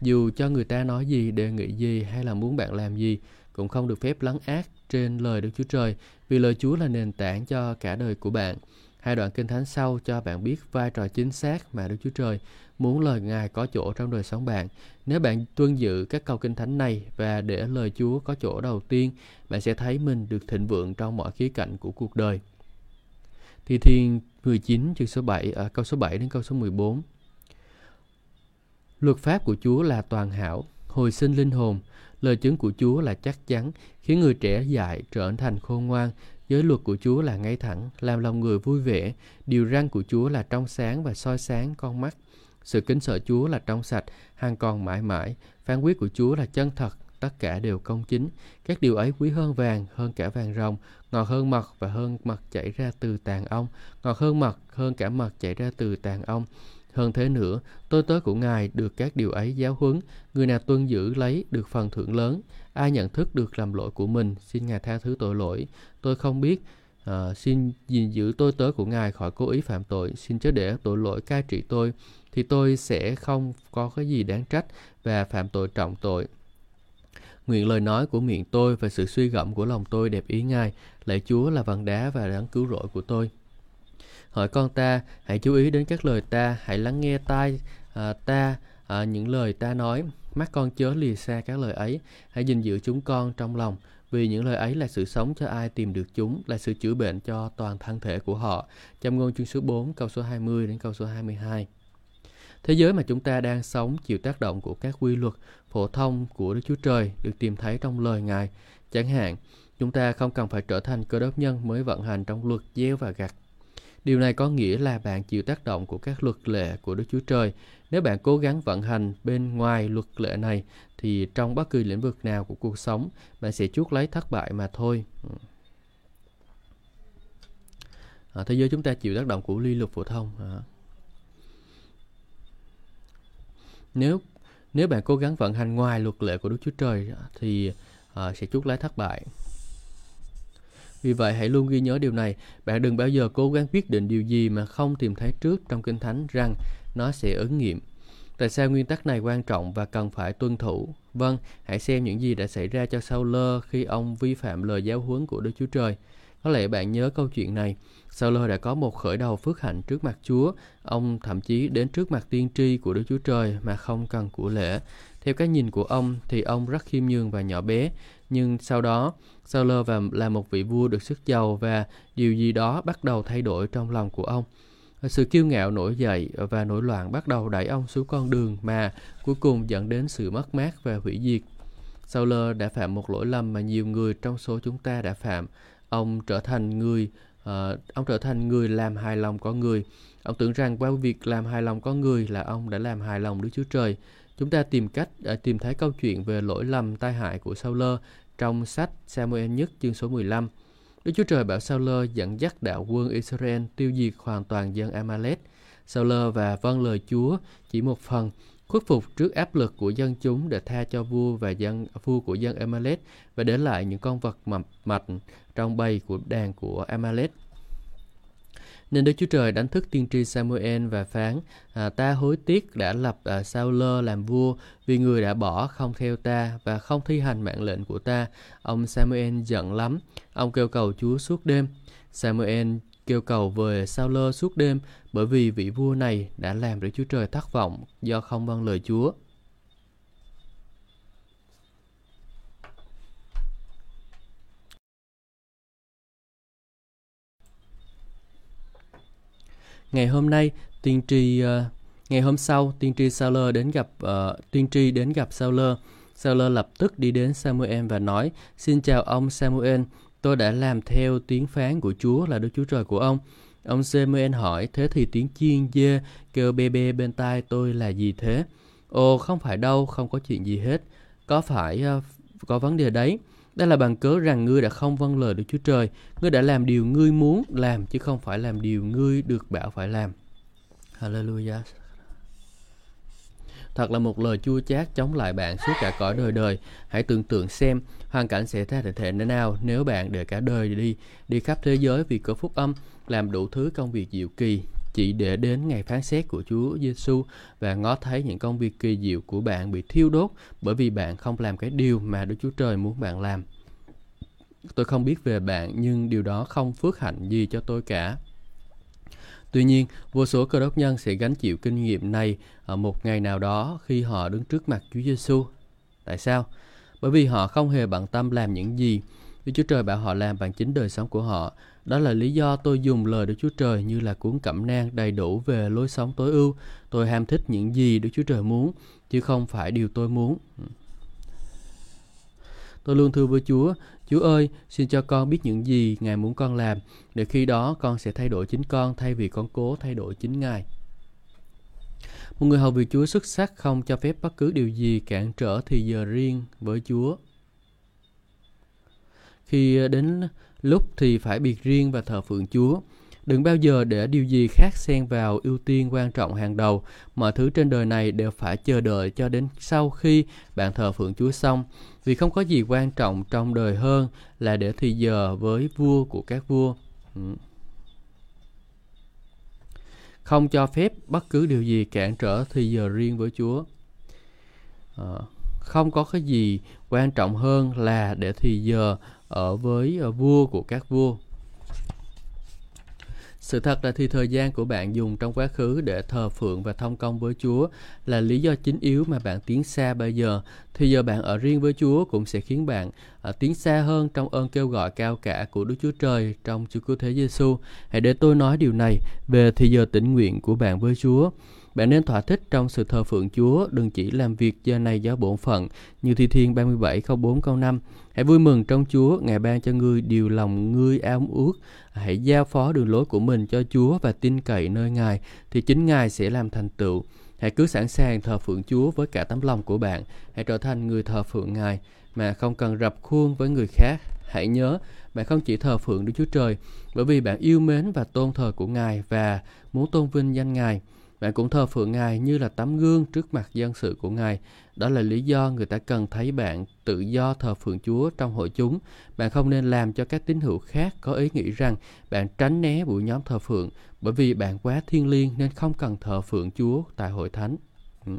[0.00, 3.18] Dù cho người ta nói gì, đề nghị gì hay là muốn bạn làm gì,
[3.56, 5.96] cũng không được phép lắng ác trên lời Đức Chúa Trời,
[6.28, 8.56] vì lời Chúa là nền tảng cho cả đời của bạn.
[9.00, 12.10] Hai đoạn kinh thánh sau cho bạn biết vai trò chính xác mà Đức Chúa
[12.10, 12.40] Trời
[12.78, 14.68] muốn lời Ngài có chỗ trong đời sống bạn.
[15.06, 18.60] Nếu bạn tuân giữ các câu kinh thánh này và để lời Chúa có chỗ
[18.60, 19.10] đầu tiên,
[19.48, 22.40] bạn sẽ thấy mình được thịnh vượng trong mọi khía cạnh của cuộc đời.
[23.66, 27.02] Thi Thiên 19 chương số 7 à, câu số 7 đến câu số 14.
[29.00, 31.78] Luật pháp của Chúa là toàn hảo, hồi sinh linh hồn,
[32.24, 36.10] Lời chứng của Chúa là chắc chắn, khiến người trẻ dại trở thành khôn ngoan.
[36.48, 39.12] Giới luật của Chúa là ngay thẳng, làm lòng người vui vẻ.
[39.46, 42.16] Điều răn của Chúa là trong sáng và soi sáng con mắt.
[42.64, 44.04] Sự kính sợ Chúa là trong sạch,
[44.34, 45.36] hàng còn mãi mãi.
[45.64, 48.28] Phán quyết của Chúa là chân thật, tất cả đều công chính.
[48.64, 50.76] Các điều ấy quý hơn vàng, hơn cả vàng rồng,
[51.12, 53.66] ngọt hơn mật và hơn mật chảy ra từ tàn ong,
[54.02, 56.44] ngọt hơn mật, hơn cả mật chảy ra từ tàn ong.
[56.94, 60.00] Hơn thế nữa, tôi tớ của Ngài được các điều ấy giáo huấn,
[60.34, 62.40] người nào tuân giữ lấy được phần thưởng lớn,
[62.72, 65.66] ai nhận thức được làm lỗi của mình, xin Ngài tha thứ tội lỗi.
[66.00, 66.62] Tôi không biết,
[67.10, 70.50] uh, xin gìn giữ tôi tớ của Ngài khỏi cố ý phạm tội, xin chớ
[70.50, 71.92] để tội lỗi cai trị tôi,
[72.32, 74.66] thì tôi sẽ không có cái gì đáng trách
[75.02, 76.26] và phạm tội trọng tội.
[77.46, 80.42] Nguyện lời nói của miệng tôi và sự suy gẫm của lòng tôi đẹp ý
[80.42, 80.72] Ngài,
[81.04, 83.30] lạy Chúa là vần đá và đấng cứu rỗi của tôi.
[84.34, 87.60] Hỏi con ta, hãy chú ý đến các lời ta, hãy lắng nghe tai
[87.92, 90.02] à, ta à, những lời ta nói.
[90.34, 92.00] Mắt con chớ lìa xa các lời ấy,
[92.30, 93.76] hãy gìn giữ chúng con trong lòng.
[94.10, 96.94] Vì những lời ấy là sự sống cho ai tìm được chúng, là sự chữa
[96.94, 98.68] bệnh cho toàn thân thể của họ.
[99.00, 101.66] Châm ngôn chương số 4, câu số 20 đến câu số 22.
[102.62, 105.34] Thế giới mà chúng ta đang sống chịu tác động của các quy luật
[105.70, 108.50] phổ thông của Đức Chúa Trời được tìm thấy trong lời Ngài.
[108.92, 109.36] Chẳng hạn,
[109.78, 112.60] chúng ta không cần phải trở thành cơ đốc nhân mới vận hành trong luật
[112.74, 113.34] gieo và gặt
[114.04, 117.04] Điều này có nghĩa là bạn chịu tác động của các luật lệ của Đức
[117.10, 117.52] Chúa Trời.
[117.90, 120.64] Nếu bạn cố gắng vận hành bên ngoài luật lệ này,
[120.98, 123.08] thì trong bất kỳ lĩnh vực nào của cuộc sống,
[123.40, 125.04] bạn sẽ chuốc lấy thất bại mà thôi.
[128.32, 130.30] À, thế giới chúng ta chịu tác động của ly luật phổ thông.
[130.38, 130.58] À.
[133.94, 134.20] Nếu
[134.72, 137.72] nếu bạn cố gắng vận hành ngoài luật lệ của Đức Chúa Trời à, thì
[138.14, 139.26] à, sẽ chuốc lấy thất bại.
[141.04, 142.34] Vì vậy hãy luôn ghi nhớ điều này,
[142.64, 145.62] bạn đừng bao giờ cố gắng quyết định điều gì mà không tìm thấy trước
[145.68, 146.54] trong Kinh Thánh rằng
[146.94, 147.80] nó sẽ ứng nghiệm.
[148.38, 150.94] Tại sao nguyên tắc này quan trọng và cần phải tuân thủ?
[151.14, 153.36] Vâng, hãy xem những gì đã xảy ra cho Saul
[153.68, 155.96] khi ông vi phạm lời giáo huấn của Đức Chúa Trời.
[156.42, 157.76] Có lẽ bạn nhớ câu chuyện này.
[158.10, 160.52] Saul đã có một khởi đầu phước hạnh trước mặt Chúa.
[160.82, 164.30] Ông thậm chí đến trước mặt tiên tri của Đức Chúa Trời mà không cần
[164.30, 164.80] của lễ.
[165.24, 167.90] Theo cái nhìn của ông thì ông rất khiêm nhường và nhỏ bé,
[168.30, 169.12] nhưng sau đó
[169.44, 171.84] Saul và là một vị vua được sức giàu và
[172.16, 174.44] điều gì đó bắt đầu thay đổi trong lòng của ông.
[175.02, 178.56] Sự kiêu ngạo nổi dậy và nổi loạn bắt đầu đẩy ông xuống con đường
[178.62, 178.92] mà
[179.24, 181.40] cuối cùng dẫn đến sự mất mát và hủy diệt.
[182.06, 185.46] Saul đã phạm một lỗi lầm mà nhiều người trong số chúng ta đã phạm.
[185.88, 187.10] Ông trở thành người
[187.42, 187.48] uh,
[187.94, 189.84] ông trở thành người làm hài lòng con người.
[190.22, 193.20] Ông tưởng rằng qua việc làm hài lòng con người là ông đã làm hài
[193.20, 193.96] lòng Đức Chúa Trời
[194.38, 197.54] chúng ta tìm cách để tìm thấy câu chuyện về lỗi lầm, tai hại của
[197.54, 197.82] Saul
[198.38, 200.48] trong sách Samuel nhất chương số 15.
[201.04, 204.92] Đức Chúa Trời bảo Saul dẫn dắt đạo quân Israel tiêu diệt hoàn toàn dân
[204.92, 205.40] Amalek.
[205.86, 207.38] Saul và vâng lời Chúa
[207.70, 208.30] chỉ một phần,
[208.68, 212.20] khuất phục trước áp lực của dân chúng để tha cho vua và dân, vua
[212.20, 213.00] của dân Amalek
[213.34, 215.04] và để lại những con vật mập mạch
[215.54, 217.30] trong bầy của đàn của Amalek.
[218.90, 221.40] Nên Đức Chúa Trời đánh thức tiên tri Samuel và phán,
[221.72, 225.94] à, ta hối tiếc đã lập à, Saul làm vua vì người đã bỏ không
[225.94, 228.26] theo ta và không thi hành mạng lệnh của ta.
[228.62, 229.98] Ông Samuel giận lắm,
[230.32, 231.68] ông kêu cầu Chúa suốt đêm.
[232.12, 232.68] Samuel
[233.06, 234.80] kêu cầu về Saul suốt đêm
[235.12, 238.64] bởi vì vị vua này đã làm Đức Chúa Trời thất vọng do không vâng
[238.64, 239.12] lời Chúa.
[249.94, 250.50] Ngày hôm nay,
[250.82, 251.48] tiên tri uh,
[252.08, 255.76] ngày hôm sau, tiên tri sauler đến gặp uh, tiên tri đến gặp sauler
[256.14, 259.80] sauler lập tức đi đến Samuel và nói: "Xin chào ông Samuel,
[260.22, 263.18] tôi đã làm theo tiếng phán của Chúa là Đức Chúa Trời của ông."
[263.64, 266.00] Ông Samuel hỏi: "Thế thì tiếng chiên dê
[266.32, 268.44] kêu bê bê bên tai tôi là gì thế?"
[268.88, 270.82] "Ồ, không phải đâu, không có chuyện gì hết.
[271.26, 272.04] Có phải uh,
[272.46, 273.18] có vấn đề đấy."
[273.56, 275.90] Đây là bằng cớ rằng ngươi đã không vâng lời Đức Chúa Trời.
[276.20, 279.70] Ngươi đã làm điều ngươi muốn làm chứ không phải làm điều ngươi được bảo
[279.70, 280.12] phải làm.
[281.00, 281.60] Hallelujah.
[283.74, 286.58] Thật là một lời chua chát chống lại bạn suốt cả cõi đời đời.
[286.88, 290.40] Hãy tưởng tượng xem hoàn cảnh sẽ thay thể thế nào nếu bạn để cả
[290.40, 290.96] đời đi,
[291.28, 292.74] đi khắp thế giới vì có phúc âm,
[293.08, 294.62] làm đủ thứ công việc diệu kỳ,
[294.94, 297.24] chỉ để đến ngày phán xét của Chúa Giêsu
[297.60, 300.30] và ngó thấy những công việc kỳ diệu của bạn bị thiêu đốt
[300.62, 303.44] bởi vì bạn không làm cái điều mà Đức Chúa Trời muốn bạn làm.
[304.74, 308.16] Tôi không biết về bạn nhưng điều đó không phước hạnh gì cho tôi cả.
[309.52, 313.06] Tuy nhiên, vô số cơ đốc nhân sẽ gánh chịu kinh nghiệm này ở một
[313.06, 315.46] ngày nào đó khi họ đứng trước mặt Chúa Giêsu.
[316.04, 316.46] Tại sao?
[317.00, 319.00] Bởi vì họ không hề bận tâm làm những gì
[319.44, 321.52] Đức Chúa Trời bảo họ làm bằng chính đời sống của họ.
[321.84, 324.96] Đó là lý do tôi dùng lời Đức Chúa Trời như là cuốn cẩm nang
[324.96, 326.54] đầy đủ về lối sống tối ưu.
[326.90, 328.72] Tôi ham thích những gì Đức Chúa Trời muốn,
[329.10, 330.38] chứ không phải điều tôi muốn.
[332.84, 333.74] Tôi luôn thưa với Chúa,
[334.10, 336.78] Chúa ơi, xin cho con biết những gì Ngài muốn con làm,
[337.14, 340.14] để khi đó con sẽ thay đổi chính con thay vì con cố thay đổi
[340.14, 340.64] chính Ngài.
[342.40, 345.32] Một người hầu việc Chúa xuất sắc không cho phép bất cứ điều gì cản
[345.36, 347.16] trở thì giờ riêng với Chúa.
[349.44, 350.28] Khi đến
[350.64, 352.80] lúc thì phải biệt riêng và thờ phượng Chúa.
[353.26, 356.82] Đừng bao giờ để điều gì khác xen vào ưu tiên quan trọng hàng đầu.
[357.14, 360.24] Mọi thứ trên đời này đều phải chờ đợi cho đến sau khi
[360.56, 361.64] bạn thờ phượng Chúa xong.
[362.04, 366.04] Vì không có gì quan trọng trong đời hơn là để thì giờ với vua
[366.04, 366.74] của các vua.
[367.14, 367.34] Ừ.
[370.22, 373.64] Không cho phép bất cứ điều gì cản trở thì giờ riêng với Chúa.
[374.96, 375.14] À,
[375.64, 378.96] không có cái gì quan trọng hơn là để thì giờ
[379.28, 381.16] ở với ờ, vua của các vua.
[383.40, 386.62] Sự thật là thì thời gian của bạn dùng trong quá khứ để thờ phượng
[386.62, 387.68] và thông công với Chúa
[388.06, 390.40] là lý do chính yếu mà bạn tiến xa bây giờ.
[390.74, 392.90] Thì giờ bạn ở riêng với Chúa cũng sẽ khiến bạn
[393.28, 396.66] uh, tiến xa hơn trong ơn kêu gọi cao cả của Đức Chúa Trời trong
[396.70, 397.58] Chúa Cứu Thế Giêsu.
[397.88, 398.96] Hãy để tôi nói điều này
[399.28, 401.30] về thì giờ tĩnh nguyện của bạn với Chúa.
[401.74, 405.00] Bạn nên thỏa thích trong sự thờ phượng Chúa, đừng chỉ làm việc giờ này
[405.00, 405.68] do bổn phận,
[406.02, 407.80] như Thi Thiên 37 câu 4 câu 5.
[408.12, 411.52] Hãy vui mừng trong Chúa, Ngài ban cho ngươi điều lòng ngươi ao ước.
[411.92, 415.60] Hãy giao phó đường lối của mình cho Chúa và tin cậy nơi Ngài, thì
[415.60, 417.04] chính Ngài sẽ làm thành tựu.
[417.38, 420.02] Hãy cứ sẵn sàng thờ phượng Chúa với cả tấm lòng của bạn.
[420.34, 421.80] Hãy trở thành người thờ phượng Ngài
[422.14, 423.96] mà không cần rập khuôn với người khác.
[424.28, 424.78] Hãy nhớ,
[425.14, 426.56] bạn không chỉ thờ phượng Đức Chúa Trời,
[426.94, 429.40] bởi vì bạn yêu mến và tôn thờ của Ngài và
[429.72, 430.80] muốn tôn vinh danh Ngài.
[431.20, 434.40] Bạn cũng thờ phượng Ngài như là tấm gương trước mặt dân sự của Ngài.
[434.76, 438.34] Đó là lý do người ta cần thấy bạn tự do thờ phượng Chúa trong
[438.34, 438.78] hội chúng.
[439.16, 441.76] Bạn không nên làm cho các tín hữu khác có ý nghĩ rằng
[442.10, 445.74] bạn tránh né buổi nhóm thờ phượng bởi vì bạn quá thiêng liêng nên không
[445.74, 447.56] cần thờ phượng Chúa tại hội thánh.
[448.06, 448.12] Ừ.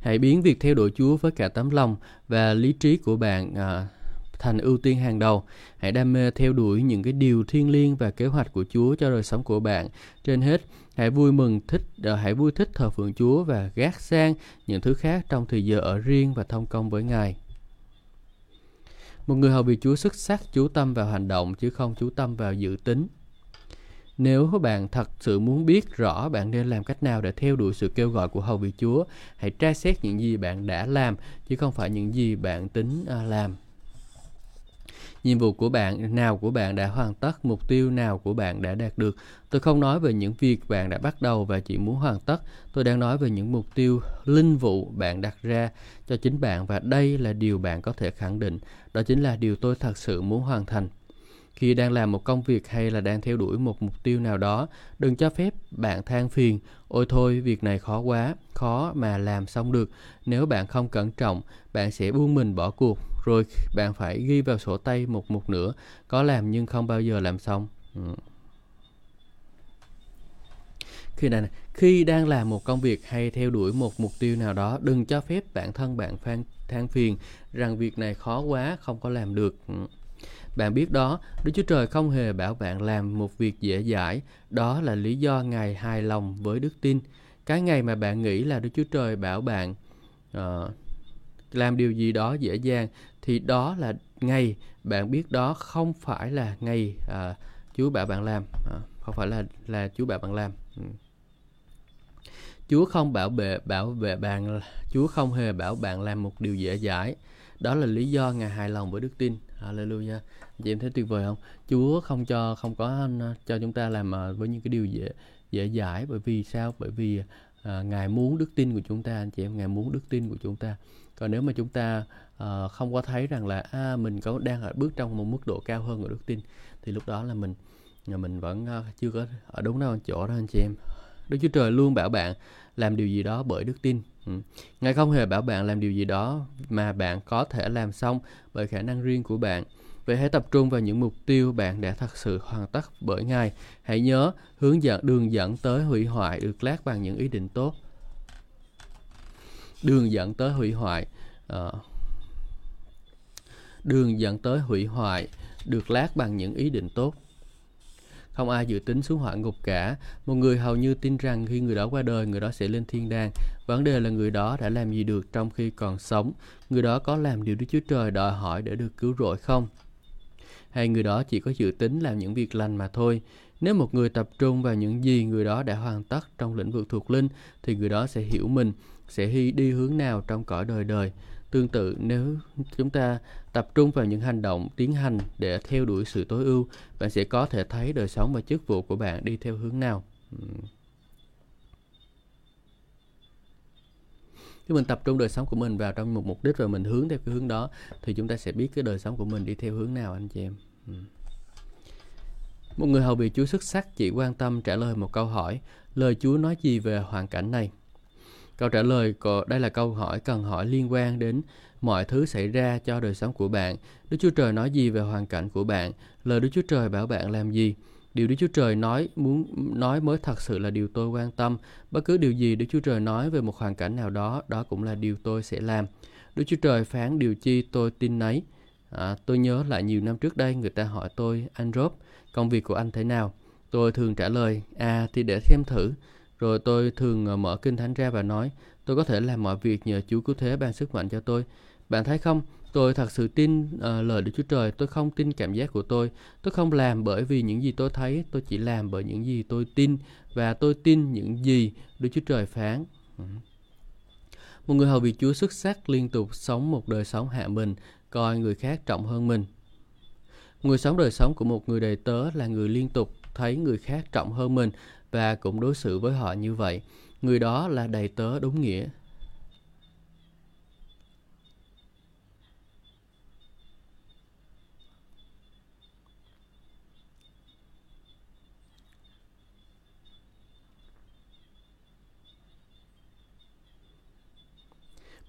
[0.00, 1.96] Hãy biến việc theo đuổi Chúa với cả tấm lòng
[2.28, 3.88] và lý trí của bạn à,
[4.38, 5.44] thành ưu tiên hàng đầu.
[5.78, 8.94] Hãy đam mê theo đuổi những cái điều thiêng liêng và kế hoạch của Chúa
[8.94, 9.88] cho đời sống của bạn.
[10.24, 10.62] Trên hết,
[10.94, 14.34] hãy vui mừng thích ờ, hãy vui thích thờ phượng Chúa và gác sang
[14.66, 17.36] những thứ khác trong thời giờ ở riêng và thông công với Ngài.
[19.26, 22.10] Một người hầu việc Chúa xuất sắc chú tâm vào hành động chứ không chú
[22.10, 23.06] tâm vào dự tính.
[24.18, 27.74] Nếu bạn thật sự muốn biết rõ bạn nên làm cách nào để theo đuổi
[27.74, 29.04] sự kêu gọi của hầu vị Chúa,
[29.36, 31.16] hãy tra xét những gì bạn đã làm
[31.48, 33.56] chứ không phải những gì bạn tính ờ, làm
[35.24, 38.62] nhiệm vụ của bạn, nào của bạn đã hoàn tất, mục tiêu nào của bạn
[38.62, 39.16] đã đạt được.
[39.50, 42.38] Tôi không nói về những việc bạn đã bắt đầu và chỉ muốn hoàn tất.
[42.72, 45.70] Tôi đang nói về những mục tiêu linh vụ bạn đặt ra
[46.08, 48.58] cho chính bạn và đây là điều bạn có thể khẳng định.
[48.94, 50.88] Đó chính là điều tôi thật sự muốn hoàn thành.
[51.52, 54.38] Khi đang làm một công việc hay là đang theo đuổi một mục tiêu nào
[54.38, 56.58] đó, đừng cho phép bạn than phiền.
[56.88, 59.90] Ôi thôi, việc này khó quá, khó mà làm xong được.
[60.26, 64.40] Nếu bạn không cẩn trọng, bạn sẽ buông mình bỏ cuộc rồi bạn phải ghi
[64.40, 65.72] vào sổ tay một mục nữa
[66.08, 68.14] có làm nhưng không bao giờ làm xong ừ.
[71.16, 74.52] khi này, khi đang làm một công việc hay theo đuổi một mục tiêu nào
[74.52, 77.16] đó đừng cho phép bản thân bạn than, than phiền
[77.52, 79.74] rằng việc này khó quá không có làm được ừ.
[80.56, 84.22] Bạn biết đó, Đức Chúa Trời không hề bảo bạn làm một việc dễ dãi.
[84.50, 87.00] Đó là lý do Ngài hài lòng với đức tin.
[87.46, 89.74] Cái ngày mà bạn nghĩ là Đức Chúa Trời bảo bạn
[90.36, 90.70] uh,
[91.52, 92.88] làm điều gì đó dễ dàng,
[93.24, 97.36] thì đó là ngày bạn biết đó không phải là ngày uh,
[97.76, 100.52] Chúa bảo bạn làm, uh, không phải là là Chúa bảo bạn làm.
[100.76, 100.82] Ừ.
[102.68, 104.60] Chúa không bảo vệ bảo vệ bạn,
[104.90, 107.16] Chúa không hề bảo bạn làm một điều dễ dãi.
[107.60, 109.36] Đó là lý do Ngài hài lòng với đức tin.
[109.60, 110.18] Hallelujah
[110.62, 111.36] chị em thấy tuyệt vời không
[111.68, 112.88] Chúa không cho không có
[113.20, 115.08] à, cho chúng ta làm với những cái điều dễ
[115.50, 117.22] dễ dãi bởi vì sao bởi vì
[117.62, 120.28] à, ngài muốn đức tin của chúng ta anh chị em ngài muốn đức tin
[120.28, 120.76] của chúng ta
[121.16, 122.04] còn nếu mà chúng ta
[122.42, 125.46] uh, không có thấy rằng là à, mình có đang ở bước trong một mức
[125.46, 126.40] độ cao hơn của đức tin
[126.82, 127.54] thì lúc đó là mình
[128.12, 130.74] à, mình vẫn uh, chưa có ở đúng đâu chỗ đó anh chị em
[131.28, 132.34] Đức Chúa Trời luôn bảo bạn
[132.76, 134.02] làm điều gì đó bởi đức tin.
[134.26, 134.32] Ừ.
[134.80, 138.20] Ngài không hề bảo bạn làm điều gì đó mà bạn có thể làm xong
[138.54, 139.64] bởi khả năng riêng của bạn.
[140.06, 143.24] Vậy hãy tập trung vào những mục tiêu bạn đã thật sự hoàn tất bởi
[143.24, 143.52] Ngài.
[143.82, 147.48] Hãy nhớ hướng dẫn đường dẫn tới hủy hoại được lát bằng những ý định
[147.48, 147.74] tốt.
[149.84, 151.06] Đường dẫn tới hủy hoại
[151.46, 151.72] à,
[153.84, 155.28] đường dẫn tới hủy hoại
[155.66, 157.14] được lát bằng những ý định tốt.
[158.32, 159.96] Không ai dự tính xuống hỏa ngục cả.
[160.26, 162.84] Một người hầu như tin rằng khi người đó qua đời, người đó sẽ lên
[162.84, 163.30] thiên đàng.
[163.66, 166.32] Vấn đề là người đó đã làm gì được trong khi còn sống.
[166.70, 169.68] Người đó có làm điều Đức Chúa Trời đòi hỏi để được cứu rỗi không?
[170.74, 173.22] hay người đó chỉ có dự tính làm những việc lành mà thôi.
[173.60, 176.70] Nếu một người tập trung vào những gì người đó đã hoàn tất trong lĩnh
[176.70, 177.28] vực thuộc linh,
[177.62, 178.72] thì người đó sẽ hiểu mình,
[179.08, 181.12] sẽ đi hướng nào trong cõi đời đời.
[181.50, 182.36] Tương tự, nếu
[182.76, 183.18] chúng ta
[183.52, 187.10] tập trung vào những hành động tiến hành để theo đuổi sự tối ưu, bạn
[187.10, 190.04] sẽ có thể thấy đời sống và chức vụ của bạn đi theo hướng nào.
[194.66, 196.84] khi mình tập trung đời sống của mình vào trong một mục đích và mình
[196.84, 197.70] hướng theo cái hướng đó
[198.02, 200.28] thì chúng ta sẽ biết cái đời sống của mình đi theo hướng nào anh
[200.28, 200.54] chị em
[202.76, 205.60] một người hầu bị Chúa xuất sắc chỉ quan tâm trả lời một câu hỏi
[205.94, 207.70] lời Chúa nói gì về hoàn cảnh này
[208.56, 211.42] câu trả lời của đây là câu hỏi cần hỏi liên quan đến
[211.80, 213.76] mọi thứ xảy ra cho đời sống của bạn
[214.10, 215.92] Đức Chúa Trời nói gì về hoàn cảnh của bạn
[216.24, 217.74] lời Đức Chúa Trời bảo bạn làm gì
[218.14, 219.44] Điều Đức Chúa Trời nói muốn
[219.80, 221.56] nói mới thật sự là điều tôi quan tâm.
[221.90, 224.62] Bất cứ điều gì Đức Chúa Trời nói về một hoàn cảnh nào đó, đó
[224.62, 225.86] cũng là điều tôi sẽ làm.
[226.36, 228.42] Đức Chúa Trời phán điều chi tôi tin nấy.
[228.90, 231.92] À, tôi nhớ lại nhiều năm trước đây người ta hỏi tôi, anh Rob,
[232.32, 233.34] công việc của anh thế nào?
[233.70, 235.92] Tôi thường trả lời, à thì để thêm thử.
[236.38, 238.50] Rồi tôi thường ờ, mở kinh thánh ra và nói,
[238.84, 241.44] tôi có thể làm mọi việc nhờ Chúa cứu thế ban sức mạnh cho tôi.
[241.88, 242.42] Bạn thấy không,
[242.74, 245.82] Tôi thật sự tin uh, lời Đức Chúa Trời, tôi không tin cảm giác của
[245.82, 246.10] tôi.
[246.42, 249.42] Tôi không làm bởi vì những gì tôi thấy, tôi chỉ làm bởi những gì
[249.42, 249.98] tôi tin
[250.34, 252.84] và tôi tin những gì Đức Chúa Trời phán.
[253.18, 253.24] Ừ.
[254.66, 257.74] Một người hầu việc Chúa xuất sắc liên tục sống một đời sống hạ mình,
[258.10, 259.44] coi người khác trọng hơn mình.
[260.62, 263.78] Người sống đời sống của một người đầy tớ là người liên tục thấy người
[263.78, 264.70] khác trọng hơn mình
[265.14, 266.82] và cũng đối xử với họ như vậy.
[267.22, 268.88] Người đó là đầy tớ đúng nghĩa.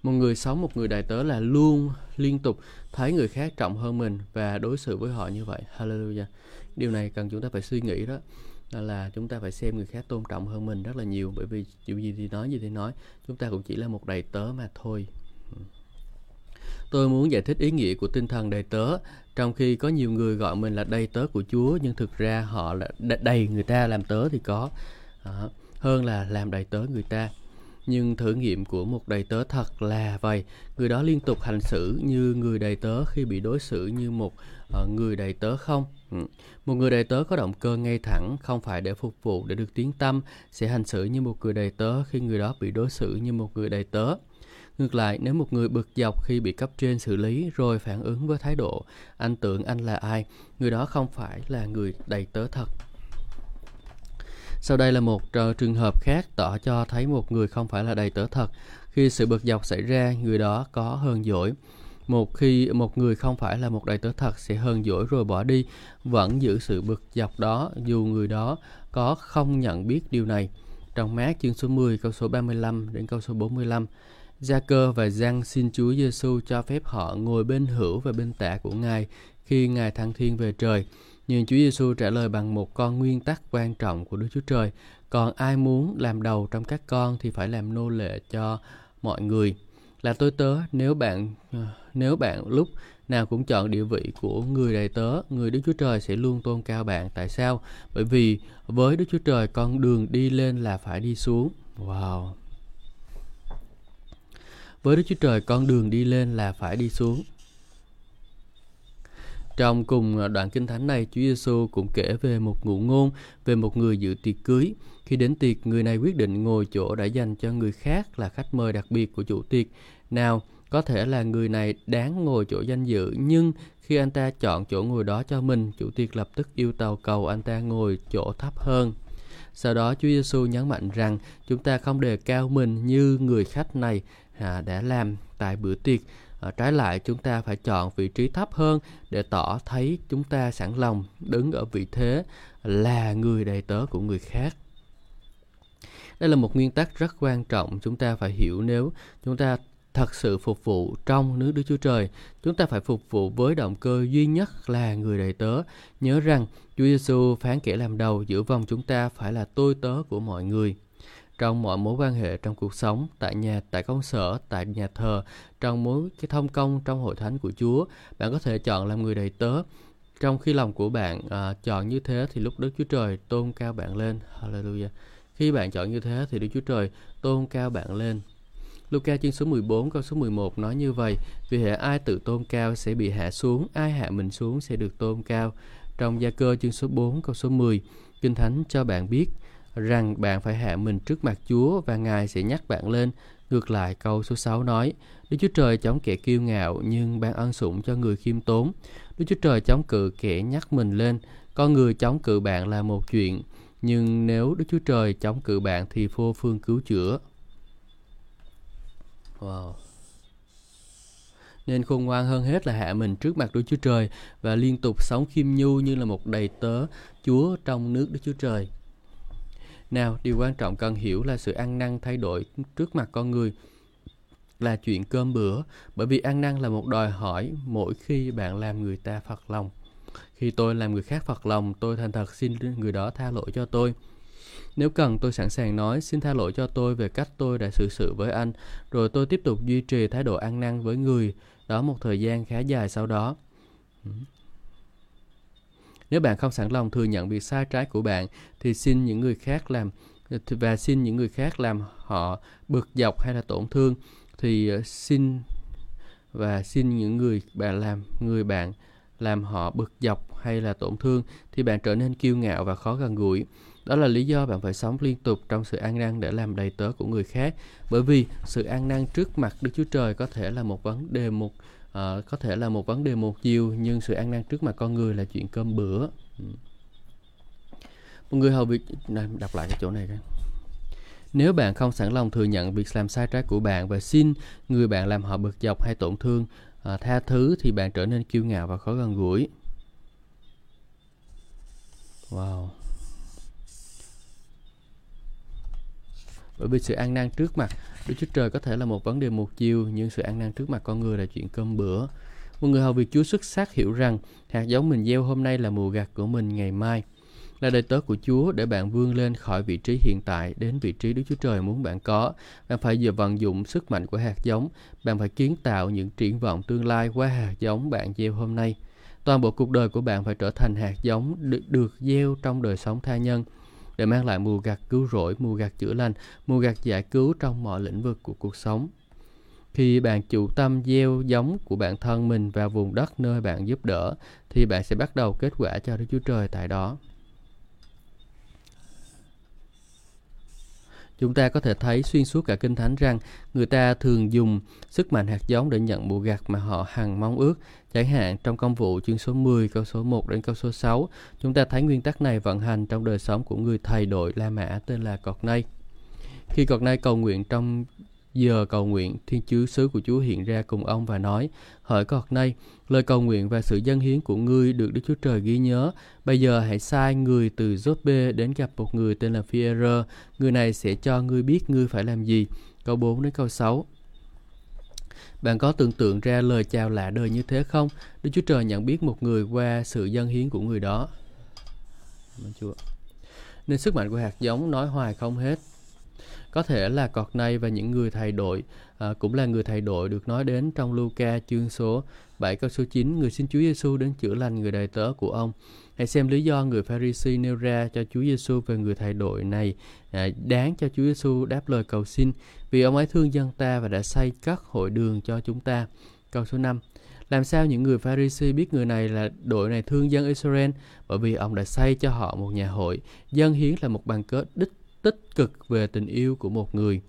[0.02, 2.58] một người sống, một người đại tớ là luôn liên tục
[2.92, 6.24] thấy người khác trọng hơn mình và đối xử với họ như vậy hallelujah
[6.76, 8.18] điều này cần chúng ta phải suy nghĩ đó
[8.70, 11.32] là chúng ta phải xem người khác tôn trọng hơn mình rất là nhiều.
[11.36, 12.92] Bởi vì dù gì thì nói gì thì nói
[13.26, 15.06] chúng ta cũng chỉ là một đầy tớ mà thôi.
[16.90, 18.98] Tôi muốn giải thích ý nghĩa của tinh thần đầy tớ.
[19.36, 22.40] Trong khi có nhiều người gọi mình là đầy tớ của chúa nhưng thực ra
[22.40, 22.88] họ là
[23.20, 24.70] đầy người ta làm tớ thì có.
[25.22, 25.48] À,
[25.78, 27.30] hơn là làm đầy tớ người ta
[27.86, 30.44] nhưng thử nghiệm của một đầy tớ thật là vậy
[30.76, 34.10] người đó liên tục hành xử như người đầy tớ khi bị đối xử như
[34.10, 34.34] một
[34.82, 35.84] uh, người đầy tớ không?
[36.10, 36.18] Ừ.
[36.66, 39.54] Một người đầy tớ có động cơ ngay thẳng không phải để phục vụ để
[39.54, 40.22] được tiếng tâm
[40.52, 43.32] sẽ hành xử như một người đầy tớ khi người đó bị đối xử như
[43.32, 44.14] một người đầy tớ.
[44.78, 48.02] Ngược lại, nếu một người bực dọc khi bị cấp trên xử lý rồi phản
[48.02, 48.84] ứng với thái độ
[49.16, 50.24] anh tưởng anh là ai,
[50.58, 52.68] người đó không phải là người đầy tớ thật.
[54.66, 57.84] Sau đây là một uh, trường hợp khác tỏ cho thấy một người không phải
[57.84, 58.50] là đầy tớ thật.
[58.90, 61.52] Khi sự bực dọc xảy ra, người đó có hơn dỗi.
[62.06, 65.24] Một khi một người không phải là một đầy tớ thật sẽ hơn dỗi rồi
[65.24, 65.66] bỏ đi,
[66.04, 68.56] vẫn giữ sự bực dọc đó dù người đó
[68.92, 70.48] có không nhận biết điều này.
[70.94, 73.86] Trong mát chương số 10 câu số 35 đến câu số 45,
[74.40, 78.32] Gia cơ và Giăng xin Chúa Giêsu cho phép họ ngồi bên hữu và bên
[78.32, 79.06] tả của Ngài
[79.44, 80.86] khi Ngài thăng thiên về trời.
[81.28, 84.40] Nhưng Chúa Giêsu trả lời bằng một con nguyên tắc quan trọng của Đức Chúa
[84.40, 84.72] Trời.
[85.10, 88.58] Còn ai muốn làm đầu trong các con thì phải làm nô lệ cho
[89.02, 89.54] mọi người.
[90.02, 92.68] Là tôi tớ nếu bạn ờ, nếu bạn lúc
[93.08, 96.40] nào cũng chọn địa vị của người đầy tớ, người Đức Chúa Trời sẽ luôn
[96.42, 97.10] tôn cao bạn.
[97.14, 97.60] Tại sao?
[97.94, 101.48] Bởi vì với Đức Chúa Trời con đường đi lên là phải đi xuống.
[101.78, 102.32] Wow.
[104.82, 107.22] Với Đức Chúa Trời con đường đi lên là phải đi xuống.
[109.56, 113.10] Trong cùng à, đoạn kinh thánh này, Chúa Giêsu cũng kể về một ngụ ngôn
[113.44, 114.74] về một người dự tiệc cưới.
[115.04, 118.28] Khi đến tiệc, người này quyết định ngồi chỗ đã dành cho người khác là
[118.28, 119.66] khách mời đặc biệt của chủ tiệc.
[120.10, 124.30] Nào, có thể là người này đáng ngồi chỗ danh dự, nhưng khi anh ta
[124.30, 127.60] chọn chỗ ngồi đó cho mình, chủ tiệc lập tức yêu cầu cầu anh ta
[127.60, 128.92] ngồi chỗ thấp hơn.
[129.54, 133.44] Sau đó Chúa Giêsu nhấn mạnh rằng chúng ta không đề cao mình như người
[133.44, 134.02] khách này
[134.38, 136.00] à, đã làm tại bữa tiệc.
[136.46, 138.78] À, trái lại chúng ta phải chọn vị trí thấp hơn
[139.10, 142.24] để tỏ thấy chúng ta sẵn lòng đứng ở vị thế
[142.62, 144.56] là người đầy tớ của người khác.
[146.20, 148.92] Đây là một nguyên tắc rất quan trọng chúng ta phải hiểu nếu
[149.24, 149.56] chúng ta
[149.94, 152.08] thật sự phục vụ trong nước Đức Chúa Trời,
[152.42, 155.62] chúng ta phải phục vụ với động cơ duy nhất là người đầy tớ.
[156.00, 159.74] Nhớ rằng Chúa Giêsu phán kẻ làm đầu giữa vòng chúng ta phải là tôi
[159.74, 160.76] tớ của mọi người.
[161.38, 164.88] Trong mọi mối quan hệ trong cuộc sống, tại nhà, tại công sở, tại nhà
[164.94, 165.22] thờ,
[165.60, 167.84] trong mối cái thông công trong hội thánh của Chúa,
[168.18, 169.62] bạn có thể chọn làm người đầy tớ.
[170.20, 173.52] Trong khi lòng của bạn à, chọn như thế thì lúc Đức Chúa Trời tôn
[173.52, 174.18] cao bạn lên.
[174.40, 174.88] Hallelujah.
[175.34, 176.90] Khi bạn chọn như thế thì Đức Chúa Trời
[177.22, 178.20] tôn cao bạn lên.
[178.90, 181.16] Luca chương số 14 câu số 11 nói như vậy,
[181.50, 184.76] vì hệ ai tự tôn cao sẽ bị hạ xuống, ai hạ mình xuống sẽ
[184.76, 185.52] được tôn cao.
[185.98, 187.80] Trong gia cơ chương số 4 câu số 10,
[188.20, 189.28] Kinh Thánh cho bạn biết
[189.76, 193.10] rằng bạn phải hạ mình trước mặt Chúa và Ngài sẽ nhắc bạn lên.
[193.50, 194.92] Ngược lại câu số 6 nói,
[195.30, 198.72] Đức Chúa Trời chống kẻ kiêu ngạo nhưng ban ân sủng cho người khiêm tốn.
[199.18, 201.18] Đức Chúa Trời chống cự kẻ nhắc mình lên.
[201.54, 203.42] Con người chống cự bạn là một chuyện,
[203.82, 207.18] nhưng nếu Đức Chúa Trời chống cự bạn thì vô phương cứu chữa.
[209.40, 209.72] Wow.
[211.66, 214.10] Nên khôn ngoan hơn hết là hạ mình trước mặt Đức Chúa Trời
[214.42, 216.86] và liên tục sống khiêm nhu như là một đầy tớ
[217.24, 218.68] Chúa trong nước Đức Chúa Trời.
[219.90, 222.44] Nào, điều quan trọng cần hiểu là sự ăn năn thay đổi
[222.76, 223.52] trước mặt con người
[224.60, 225.62] là chuyện cơm bữa,
[225.96, 229.50] bởi vì ăn năn là một đòi hỏi mỗi khi bạn làm người ta phật
[229.50, 229.70] lòng.
[230.34, 233.50] Khi tôi làm người khác phật lòng, tôi thành thật xin người đó tha lỗi
[233.54, 233.94] cho tôi.
[234.76, 237.70] Nếu cần, tôi sẵn sàng nói xin tha lỗi cho tôi về cách tôi đã
[237.70, 238.52] xử sự với anh,
[238.90, 241.34] rồi tôi tiếp tục duy trì thái độ ăn năn với người
[241.68, 243.36] đó một thời gian khá dài sau đó.
[246.10, 248.26] Nếu bạn không sẵn lòng thừa nhận việc sai trái của bạn,
[248.60, 249.90] thì xin những người khác làm
[250.50, 253.94] và xin những người khác làm họ bực dọc hay là tổn thương
[254.38, 255.38] thì ờ, xin
[256.32, 258.72] và xin những người bạn làm người bạn
[259.18, 262.74] làm họ bực dọc hay là tổn thương thì bạn trở nên kiêu ngạo và
[262.74, 263.46] khó gần gũi.
[263.84, 266.56] Đó là lý do bạn phải sống liên tục trong sự an năn để làm
[266.56, 267.54] đầy tớ của người khác.
[267.90, 271.12] Bởi vì sự an năn trước mặt Đức Chúa Trời có thể là một vấn
[271.12, 271.52] đề một
[271.96, 274.74] à, có thể là một vấn đề một chiều nhưng sự an năn trước mặt
[274.76, 276.00] con người là chuyện cơm bữa.
[276.38, 276.44] Ừ.
[278.30, 280.18] Một người hầu việc này đọc lại cái chỗ này coi.
[281.32, 284.34] Nếu bạn không sẵn lòng thừa nhận việc làm sai trái của bạn và xin
[284.68, 286.46] người bạn làm họ bực dọc hay tổn thương
[286.82, 289.48] à, tha thứ thì bạn trở nên kiêu ngạo và khó gần gũi.
[292.30, 292.68] Wow.
[296.58, 297.70] bởi vì sự ăn năn trước mặt
[298.08, 300.52] Đức Chúa Trời có thể là một vấn đề một chiều nhưng sự ăn năn
[300.52, 302.06] trước mặt con người là chuyện cơm bữa
[302.60, 304.18] một người hầu việc Chúa xuất sắc hiểu rằng
[304.50, 307.02] hạt giống mình gieo hôm nay là mùa gặt của mình ngày mai
[307.60, 310.78] là đời tớ của Chúa để bạn vươn lên khỏi vị trí hiện tại đến
[310.78, 312.32] vị trí Đức Chúa Trời muốn bạn có.
[312.68, 314.68] Bạn phải giờ vận dụng sức mạnh của hạt giống.
[315.04, 318.54] Bạn phải kiến tạo những triển vọng tương lai qua hạt giống bạn gieo hôm
[318.54, 318.74] nay.
[319.24, 322.62] Toàn bộ cuộc đời của bạn phải trở thành hạt giống được, được gieo trong
[322.62, 323.44] đời sống tha nhân
[323.96, 326.12] để mang lại mùa gặt cứu rỗi, mùa gặt chữa lành,
[326.46, 328.88] mùa gặt giải cứu trong mọi lĩnh vực của cuộc sống.
[329.74, 333.68] Khi bạn chủ tâm gieo giống của bản thân mình vào vùng đất nơi bạn
[333.68, 334.14] giúp đỡ,
[334.50, 336.96] thì bạn sẽ bắt đầu kết quả cho Đức Chúa Trời tại đó.
[341.18, 343.18] Chúng ta có thể thấy xuyên suốt cả Kinh Thánh rằng
[343.54, 347.20] người ta thường dùng sức mạnh hạt giống để nhận bùa gặt mà họ hằng
[347.20, 347.58] mong ước.
[347.94, 351.08] Chẳng hạn trong công vụ chương số 10 câu số 1 đến câu số 6,
[351.42, 354.32] chúng ta thấy nguyên tắc này vận hành trong đời sống của người thầy đội
[354.36, 355.64] La Mã tên là Cọt Nay.
[356.48, 357.84] Khi Cọt Nay cầu nguyện trong
[358.36, 361.48] giờ cầu nguyện, Thiên Chúa sứ của Chúa hiện ra cùng ông và nói,
[361.82, 362.54] Hỡi con nay,
[362.88, 365.92] lời cầu nguyện và sự dân hiến của ngươi được Đức Chúa Trời ghi nhớ.
[366.24, 369.64] Bây giờ hãy sai người từ Joppe đến gặp một người tên là phi
[370.38, 372.46] Người này sẽ cho ngươi biết ngươi phải làm gì.
[372.84, 373.86] Câu 4 đến câu 6.
[375.42, 377.88] Bạn có tưởng tượng ra lời chào lạ đời như thế không?
[378.22, 381.08] Đức Chúa Trời nhận biết một người qua sự dân hiến của người đó.
[383.66, 385.58] Nên sức mạnh của hạt giống nói hoài không hết.
[386.56, 388.62] Có thể là cọt nay và những người thầy đội
[388.98, 392.04] à, cũng là người thầy đội được nói đến trong Luca chương số
[392.38, 395.30] 7 câu số 9 người xin Chúa Giêsu đến chữa lành người đầy tớ của
[395.30, 395.52] ông.
[395.96, 399.44] Hãy xem lý do người Pharisee nêu ra cho Chúa Giêsu về người thầy đội
[399.44, 399.74] này
[400.10, 402.32] à, đáng cho Chúa Giêsu đáp lời cầu xin
[402.70, 405.86] vì ông ấy thương dân ta và đã xây các hội đường cho chúng ta.
[406.30, 406.80] Câu số 5
[407.30, 410.70] làm sao những người Pharisee biết người này là đội này thương dân Israel
[411.08, 413.00] bởi vì ông đã xây cho họ một nhà hội.
[413.32, 414.72] Dân hiến là một bằng cớ đích
[415.06, 417.00] tích cực về tình yêu của một người.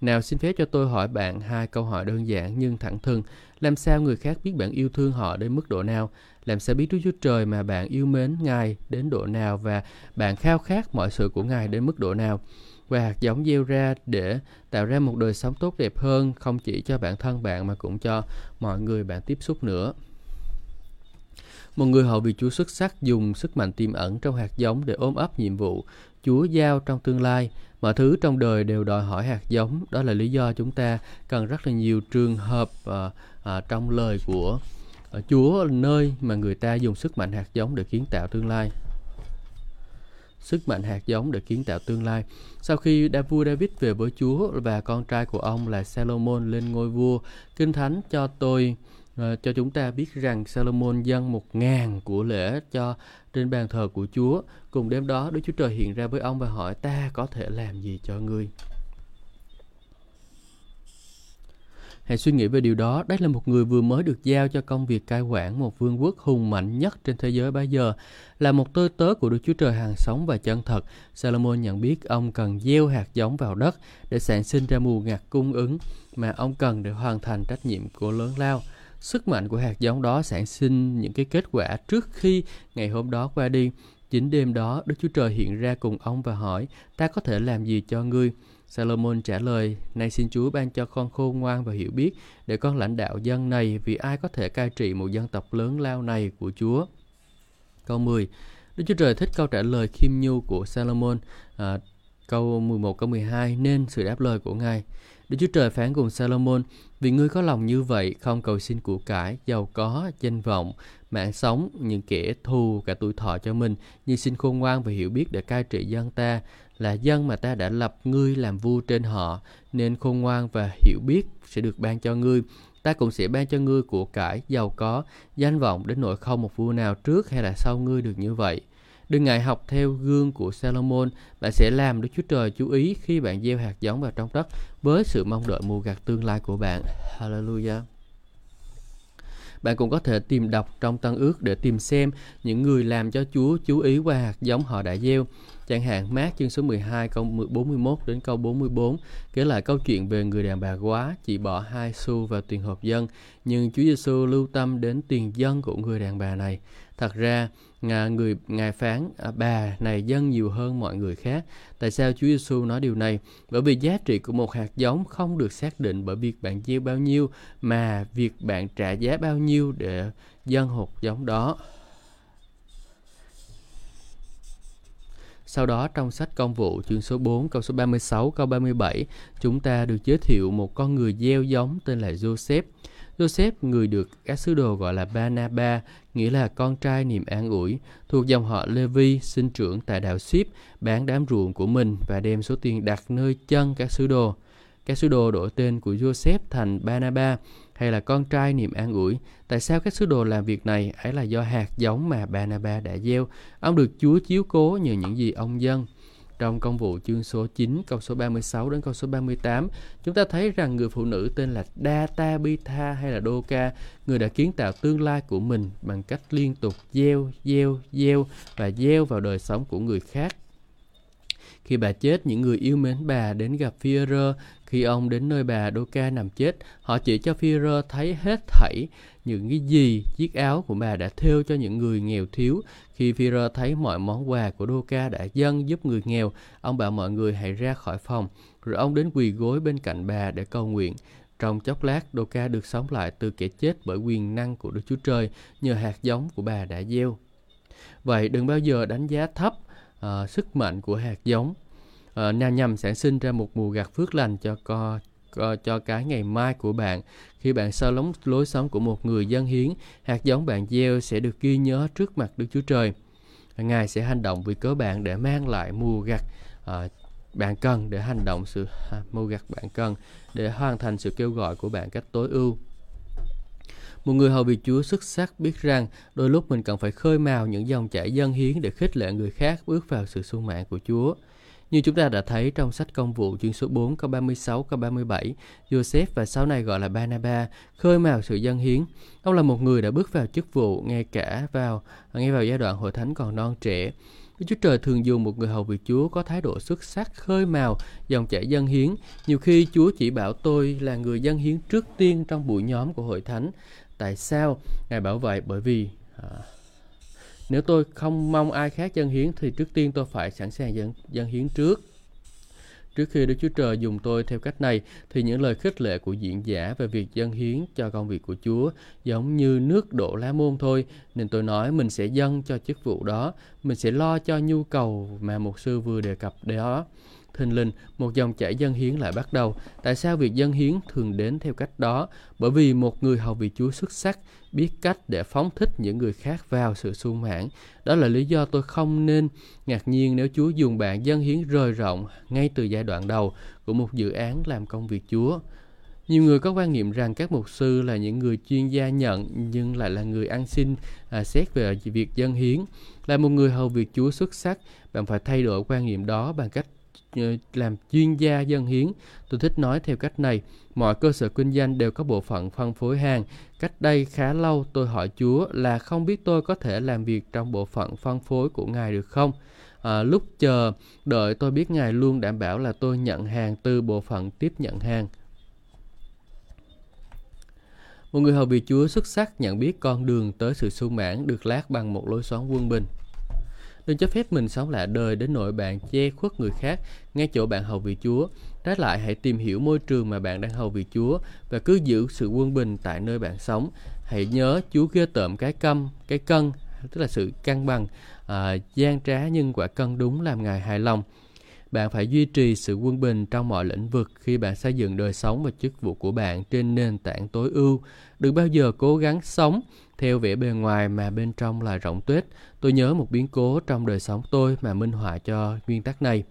[0.00, 3.22] Nào, xin phép cho tôi hỏi bạn hai câu hỏi đơn giản nhưng thẳng thừng.
[3.60, 6.10] Làm sao người khác biết bạn yêu thương họ đến mức độ nào?
[6.44, 9.82] Làm sao biết Đức Chúa Trời mà bạn yêu mến Ngài đến độ nào và
[10.16, 12.40] bạn khao khát mọi sự của Ngài đến mức độ nào?
[12.88, 14.38] Và hạt giống gieo ra để
[14.70, 17.74] tạo ra một đời sống tốt đẹp hơn, không chỉ cho bản thân bạn mà
[17.74, 18.22] cũng cho
[18.60, 19.92] mọi người bạn tiếp xúc nữa.
[21.76, 24.86] Một người hậu vì Chúa xuất sắc dùng sức mạnh tiềm ẩn trong hạt giống
[24.86, 25.84] để ôm ấp nhiệm vụ
[26.22, 27.50] Chúa giao trong tương lai.
[27.80, 29.84] Mọi thứ trong đời đều đòi hỏi hạt giống.
[29.90, 33.10] Đó là lý do chúng ta cần rất là nhiều trường hợp à,
[33.42, 34.58] à, trong lời của
[35.12, 38.48] à, Chúa nơi mà người ta dùng sức mạnh hạt giống để kiến tạo tương
[38.48, 38.70] lai
[40.48, 42.24] sức mạnh hạt giống để kiến tạo tương lai.
[42.62, 46.50] Sau khi đa vua David về với Chúa và con trai của ông là Salomon
[46.50, 47.18] lên ngôi vua,
[47.56, 48.76] Kinh Thánh cho tôi
[49.18, 52.94] Ờ, cho chúng ta biết rằng Salomon dâng một ngàn của lễ cho
[53.32, 54.42] trên bàn thờ của Chúa.
[54.70, 57.48] Cùng đêm đó, Đức Chúa Trời hiện ra với ông và hỏi ta có thể
[57.50, 58.48] làm gì cho ngươi.
[62.04, 63.04] Hãy suy nghĩ về điều đó.
[63.08, 66.02] Đây là một người vừa mới được giao cho công việc cai quản một vương
[66.02, 67.92] quốc hùng mạnh nhất trên thế giới bây giờ.
[68.38, 71.80] Là một tôi tớ của Đức Chúa Trời hàng sống và chân thật, Salomon nhận
[71.80, 73.76] biết ông cần gieo hạt giống vào đất
[74.10, 75.78] để sản sinh ra mùa ngạt cung ứng
[76.16, 78.62] mà ông cần để hoàn thành trách nhiệm của lớn lao
[79.00, 82.42] sức mạnh của hạt giống đó sản sinh những cái kết quả trước khi
[82.74, 83.70] ngày hôm đó qua đi.
[84.10, 87.38] Chính đêm đó, Đức Chúa Trời hiện ra cùng ông và hỏi, ta có thể
[87.38, 88.32] làm gì cho ngươi?
[88.66, 92.10] Salomon trả lời, nay xin Chúa ban cho con khôn ngoan và hiểu biết
[92.46, 95.54] để con lãnh đạo dân này vì ai có thể cai trị một dân tộc
[95.54, 96.86] lớn lao này của Chúa.
[97.86, 98.28] Câu 10
[98.76, 101.18] Đức Chúa Trời thích câu trả lời khiêm nhu của Salomon.
[101.56, 101.78] À,
[102.26, 104.82] câu 11 câu 12 nên sự đáp lời của Ngài.
[105.28, 106.62] Đức Chúa Trời phán cùng Salomon,
[107.00, 110.72] vì ngươi có lòng như vậy, không cầu xin của cải, giàu có, danh vọng,
[111.10, 113.74] mạng sống, những kẻ thù cả tuổi thọ cho mình,
[114.06, 116.40] nhưng xin khôn ngoan và hiểu biết để cai trị dân ta,
[116.78, 119.40] là dân mà ta đã lập ngươi làm vua trên họ,
[119.72, 122.42] nên khôn ngoan và hiểu biết sẽ được ban cho ngươi.
[122.82, 125.04] Ta cũng sẽ ban cho ngươi của cải, giàu có,
[125.36, 128.34] danh vọng đến nỗi không một vua nào trước hay là sau ngươi được như
[128.34, 128.60] vậy.
[129.08, 132.94] Đừng ngại học theo gương của Salomon, bạn sẽ làm Đức Chúa Trời chú ý
[132.94, 134.48] khi bạn gieo hạt giống vào trong đất
[134.82, 136.82] với sự mong đợi mùa gặt tương lai của bạn.
[137.18, 137.80] Hallelujah.
[139.62, 142.10] Bạn cũng có thể tìm đọc trong Tân ước để tìm xem
[142.44, 145.26] những người làm cho Chúa chú ý qua hạt giống họ đã gieo.
[145.68, 148.96] Chẳng hạn mát chương số 12 câu 41 đến câu 44
[149.32, 152.62] kể lại câu chuyện về người đàn bà quá chỉ bỏ hai xu vào tiền
[152.62, 153.06] hộp dân
[153.44, 156.58] nhưng Chúa Giêsu lưu tâm đến tiền dân của người đàn bà này.
[156.96, 157.48] Thật ra,
[157.82, 161.44] người, ngài phán à, bà này dân nhiều hơn mọi người khác.
[161.78, 163.18] Tại sao Chúa Giêsu nói điều này?
[163.50, 166.62] Bởi vì giá trị của một hạt giống không được xác định bởi việc bạn
[166.66, 170.10] gieo bao nhiêu, mà việc bạn trả giá bao nhiêu để
[170.46, 171.56] dân hột giống đó.
[175.50, 179.06] Sau đó, trong sách công vụ, chương số 4 câu số 36 câu 37
[179.40, 182.62] chúng ta được giới thiệu một con người gieo giống tên là Joseph.
[183.18, 185.80] Joseph, người được các sứ đồ gọi là Banaba,
[186.14, 187.78] nghĩa là con trai niềm an ủi,
[188.08, 190.46] thuộc dòng họ Levi, sinh trưởng tại đảo Ship,
[190.80, 194.34] bán đám ruộng của mình và đem số tiền đặt nơi chân các sứ đồ.
[194.86, 197.36] Các sứ đồ đổi tên của Joseph thành Banaba,
[197.72, 199.18] hay là con trai niềm an ủi.
[199.48, 200.92] Tại sao các sứ đồ làm việc này?
[201.02, 203.28] Ấy là do hạt giống mà Banaba đã gieo.
[203.60, 205.86] Ông được Chúa chiếu cố nhờ những gì ông dân
[206.38, 209.68] trong công vụ chương số 9 câu số 36 đến câu số 38
[210.04, 213.72] chúng ta thấy rằng người phụ nữ tên là Data Bita hay là Doka,
[214.06, 218.26] người đã kiến tạo tương lai của mình bằng cách liên tục gieo gieo gieo
[218.56, 220.36] và gieo vào đời sống của người khác.
[221.68, 224.32] Khi bà chết, những người yêu mến bà đến gặp Führer.
[224.66, 228.88] Khi ông đến nơi bà Doka nằm chết, họ chỉ cho Führer thấy hết thảy
[229.24, 232.62] những cái gì chiếc áo của bà đã thêu cho những người nghèo thiếu.
[232.94, 236.90] Khi Führer thấy mọi món quà của Doka đã dâng giúp người nghèo, ông bảo
[236.90, 238.28] mọi người hãy ra khỏi phòng.
[238.62, 240.94] Rồi ông đến quỳ gối bên cạnh bà để cầu nguyện.
[241.38, 244.82] Trong chốc lát, Doka được sống lại từ kẻ chết bởi quyền năng của Đức
[244.86, 247.18] Chúa Trời nhờ hạt giống của bà đã gieo.
[248.04, 249.54] Vậy đừng bao giờ đánh giá thấp
[250.06, 251.54] uh, sức mạnh của hạt giống
[252.14, 254.98] ờ, uh, nhằm sản sinh ra một mùa gặt phước lành cho co
[255.64, 257.02] cho cái ngày mai của bạn.
[257.38, 259.72] Khi bạn sao lóng lối sống của một người dân hiến,
[260.02, 262.92] hạt giống bạn gieo sẽ được ghi nhớ trước mặt Đức Chúa Trời.
[263.56, 266.22] Ngài sẽ hành động vì cớ bạn để mang lại mùa gặt
[266.70, 266.92] uh,
[267.34, 269.94] bạn cần để hành động sự à, mưu gặt bạn cần
[270.34, 272.58] để hoàn thành sự kêu gọi của bạn cách tối ưu.
[274.08, 277.18] Một người hầu việc Chúa xuất sắc biết rằng đôi lúc mình cần phải khơi
[277.18, 280.46] mào những dòng chảy dân hiến để khích lệ người khác bước vào sự sung
[280.46, 281.14] mãn của Chúa.
[281.70, 284.78] Như chúng ta đã thấy trong sách công vụ chương số 4 câu 36 câu
[284.78, 285.34] 37,
[285.70, 288.84] Joseph và sau này gọi là Barnabas khơi mào sự dân hiến.
[289.22, 291.82] Ông là một người đã bước vào chức vụ ngay cả vào
[292.12, 293.90] ngay vào giai đoạn hội thánh còn non trẻ.
[294.38, 297.14] Đức Chúa Trời thường dùng một người hầu việc Chúa có thái độ xuất sắc,
[297.14, 297.76] khơi mào,
[298.08, 298.94] dòng chảy dân hiến.
[299.26, 302.92] Nhiều khi Chúa chỉ bảo tôi là người dân hiến trước tiên trong buổi nhóm
[302.94, 303.50] của hội thánh.
[303.98, 304.60] Tại sao?
[304.90, 306.28] Ngài bảo vậy bởi vì à,
[307.48, 310.74] nếu tôi không mong ai khác dân hiến thì trước tiên tôi phải sẵn sàng
[310.74, 311.80] dân, dân hiến trước.
[312.94, 314.80] Trước khi Đức Chúa Trời dùng tôi theo cách này,
[315.10, 318.22] thì những lời khích lệ của diễn giả về việc dân hiến cho công việc
[318.22, 318.70] của Chúa
[319.04, 320.84] giống như nước đổ lá môn thôi,
[321.14, 324.64] nên tôi nói mình sẽ dâng cho chức vụ đó, mình sẽ lo cho nhu
[324.64, 326.86] cầu mà mục sư vừa đề cập đó
[327.38, 329.54] thình lình một dòng chảy dân hiến lại bắt đầu.
[329.82, 332.08] Tại sao việc dân hiến thường đến theo cách đó?
[332.38, 334.18] Bởi vì một người hầu vị Chúa xuất sắc
[334.52, 337.48] biết cách để phóng thích những người khác vào sự sung mãn.
[337.84, 339.28] Đó là lý do tôi không nên
[339.66, 343.32] ngạc nhiên nếu Chúa dùng bạn dân hiến rời rộng ngay từ giai đoạn đầu
[343.66, 345.38] của một dự án làm công việc Chúa.
[346.08, 349.26] Nhiều người có quan niệm rằng các mục sư là những người chuyên gia nhận
[349.50, 350.76] nhưng lại là người ăn xin
[351.10, 352.60] à, xét về việc dân hiến.
[353.06, 354.58] Là một người hầu việc Chúa xuất sắc,
[354.92, 356.66] bạn phải thay đổi quan niệm đó bằng cách
[357.20, 358.92] Ờ, làm chuyên gia dân hiến.
[359.30, 360.42] Tôi thích nói theo cách này,
[360.74, 363.24] mọi cơ sở kinh doanh đều có bộ phận phân phối hàng.
[363.60, 367.32] Cách đây khá lâu tôi hỏi Chúa là không biết tôi có thể làm việc
[367.32, 369.32] trong bộ phận phân phối của Ngài được không?
[369.82, 370.72] À, lúc chờ
[371.04, 374.52] đợi tôi biết Ngài luôn đảm bảo là tôi nhận hàng từ bộ phận tiếp
[374.58, 375.06] nhận hàng.
[378.12, 381.26] Một người hầu vì Chúa xuất sắc nhận biết con đường tới sự sung mãn
[381.26, 382.84] được lát bằng một lối xoắn quân bình.
[383.88, 386.80] Đừng cho phép mình sống lạ đời đến nỗi bạn che khuất người khác
[387.14, 388.28] ngay chỗ bạn hầu vị Chúa.
[388.64, 391.18] Trái lại hãy tìm hiểu môi trường mà bạn đang hầu vị Chúa
[391.50, 393.70] và cứ giữ sự quân bình tại nơi bạn sống.
[394.04, 396.52] Hãy nhớ Chúa ghê tởm cái câm, cái cân,
[396.90, 397.86] tức là sự cân bằng,
[398.26, 401.02] à, gian trá nhưng quả cân đúng làm Ngài hài lòng.
[401.72, 404.96] Bạn phải duy trì sự quân bình trong mọi lĩnh vực khi bạn xây dựng
[404.96, 407.80] đời sống và chức vụ của bạn trên nền tảng tối ưu.
[408.18, 409.60] Đừng bao giờ cố gắng sống
[409.98, 412.26] theo vẻ bề ngoài mà bên trong là rộng tuyết.
[412.60, 416.02] Tôi nhớ một biến cố trong đời sống tôi mà minh họa cho nguyên tắc
[416.02, 416.24] này.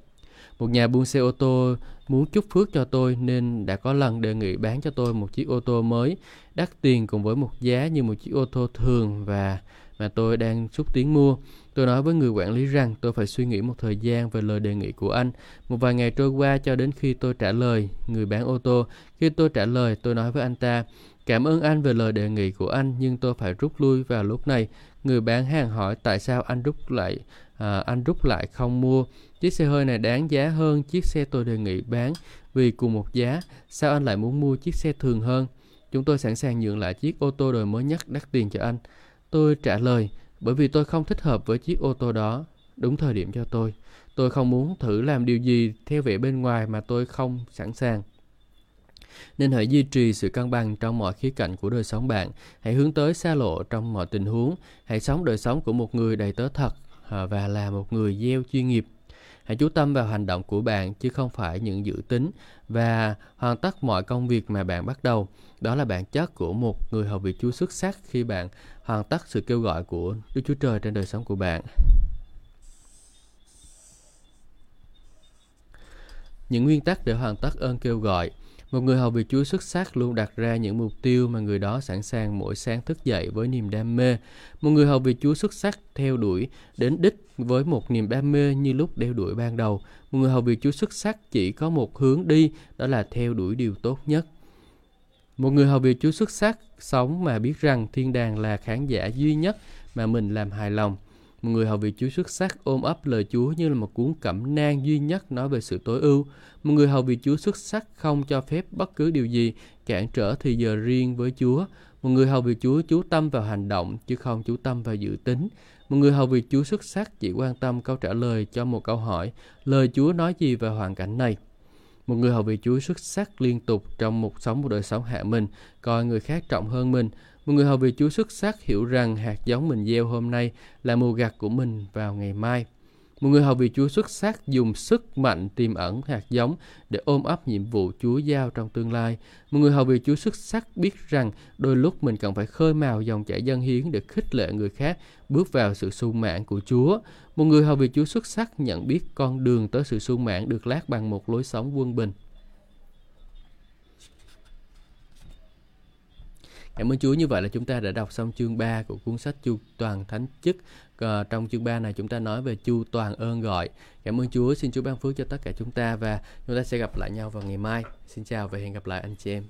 [0.59, 1.75] Một nhà buôn xe ô tô
[2.07, 5.33] muốn chúc phước cho tôi nên đã có lần đề nghị bán cho tôi một
[5.33, 6.17] chiếc ô tô mới,
[6.55, 9.59] đắt tiền cùng với một giá như một chiếc ô tô thường và
[9.99, 11.37] mà tôi đang xúc tiến mua.
[11.77, 14.41] Tôi nói với người quản lý rằng tôi phải suy nghĩ một thời gian về
[14.41, 15.31] lời đề nghị của anh.
[15.69, 18.87] Một vài ngày trôi qua cho đến khi tôi trả lời người bán ô tô.
[19.19, 20.83] Khi tôi trả lời, tôi nói với anh ta,
[21.25, 24.23] cảm ơn anh về lời đề nghị của anh nhưng tôi phải rút lui vào
[24.23, 24.67] lúc này.
[25.03, 27.17] Người bán hàng hỏi tại sao anh rút lại
[27.57, 29.05] à, anh rút lại không mua.
[29.39, 32.13] Chiếc xe hơi này đáng giá hơn chiếc xe tôi đề nghị bán
[32.53, 33.39] vì cùng một giá.
[33.69, 35.47] Sao anh lại muốn mua chiếc xe thường hơn?
[35.91, 38.61] Chúng tôi sẵn sàng nhượng lại chiếc ô tô đời mới nhất đắt tiền cho
[38.63, 38.77] anh.
[39.31, 40.09] Tôi trả lời,
[40.39, 42.45] bởi vì tôi không thích hợp với chiếc ô tô đó.
[42.77, 43.73] Đúng thời điểm cho tôi.
[44.15, 47.73] Tôi không muốn thử làm điều gì theo vẻ bên ngoài mà tôi không sẵn
[47.73, 48.03] sàng.
[49.37, 52.31] Nên hãy duy trì sự cân bằng trong mọi khía cạnh của đời sống bạn.
[52.61, 54.55] Hãy hướng tới xa lộ trong mọi tình huống.
[54.85, 56.73] Hãy sống đời sống của một người đầy tớ thật
[57.09, 58.85] à, và là một người gieo chuyên nghiệp.
[59.43, 62.31] Hãy chú tâm vào hành động của bạn, chứ không phải những dự tính
[62.69, 65.27] và hoàn tất mọi công việc mà bạn bắt đầu.
[65.61, 68.49] Đó là bản chất của một người hầu việc Chúa xuất sắc khi bạn
[68.87, 71.61] hoàn tất sự kêu gọi của Đức Chúa Trời trên đời sống của bạn.
[76.49, 78.31] Những nguyên tắc để hoàn tất ơn kêu gọi
[78.71, 81.59] một người hầu việc Chúa xuất sắc luôn đặt ra những mục tiêu mà người
[81.59, 84.17] đó sẵn sàng mỗi sáng thức dậy với niềm đam mê.
[84.61, 88.31] Một người hầu việc Chúa xuất sắc theo đuổi đến đích với một niềm đam
[88.31, 89.81] mê như lúc đeo đuổi ban đầu.
[90.11, 93.33] Một người hầu việc Chúa xuất sắc chỉ có một hướng đi, đó là theo
[93.33, 94.25] đuổi điều tốt nhất.
[95.37, 98.85] Một người hầu việc Chúa xuất sắc sống mà biết rằng thiên đàng là khán
[98.85, 99.57] giả duy nhất
[99.95, 100.97] mà mình làm hài lòng.
[101.41, 104.13] Một người hầu việc Chúa xuất sắc ôm ấp lời Chúa như là một cuốn
[104.21, 106.25] cẩm nang duy nhất nói về sự tối ưu.
[106.63, 109.53] Một người hầu việc Chúa xuất sắc không cho phép bất cứ điều gì
[109.85, 111.65] cản trở thì giờ riêng với Chúa.
[112.01, 114.95] Một người hầu việc Chúa chú tâm vào hành động chứ không chú tâm vào
[114.95, 115.47] dự tính.
[115.89, 118.83] Một người hầu việc Chúa xuất sắc chỉ quan tâm câu trả lời cho một
[118.83, 119.31] câu hỏi,
[119.65, 121.37] lời Chúa nói gì về hoàn cảnh này.
[122.07, 125.03] Một người hầu vị Chúa xuất sắc liên tục trong một sống một đời sống
[125.03, 125.47] hạ mình,
[125.81, 127.09] coi người khác trọng hơn mình.
[127.45, 130.51] Một người hầu vị Chúa xuất sắc hiểu rằng hạt giống mình gieo hôm nay
[130.83, 132.65] là mùa gặt của mình vào ngày mai.
[133.21, 136.55] Một người hầu vì Chúa xuất sắc dùng sức mạnh tiềm ẩn hạt giống
[136.89, 139.17] để ôm ấp nhiệm vụ Chúa giao trong tương lai.
[139.51, 142.73] Một người hầu vì Chúa xuất sắc biết rằng đôi lúc mình cần phải khơi
[142.73, 144.97] mào dòng chảy dân hiến để khích lệ người khác,
[145.29, 146.99] bước vào sự sung mãn của Chúa.
[147.35, 150.49] Một người hầu vì Chúa xuất sắc nhận biết con đường tới sự sung mãn
[150.49, 152.11] được lát bằng một lối sống quân bình.
[156.77, 159.17] Cảm ơn Chúa như vậy là chúng ta đã đọc xong chương 3 của cuốn
[159.17, 160.55] sách Chu Toàn Thánh Chức.
[160.99, 163.69] À, trong chương 3 này chúng ta nói về Chu Toàn ơn gọi.
[164.03, 166.63] Cảm ơn Chúa, xin Chúa ban phước cho tất cả chúng ta và chúng ta
[166.63, 167.83] sẽ gặp lại nhau vào ngày mai.
[168.07, 169.43] Xin chào và hẹn gặp lại anh chị em.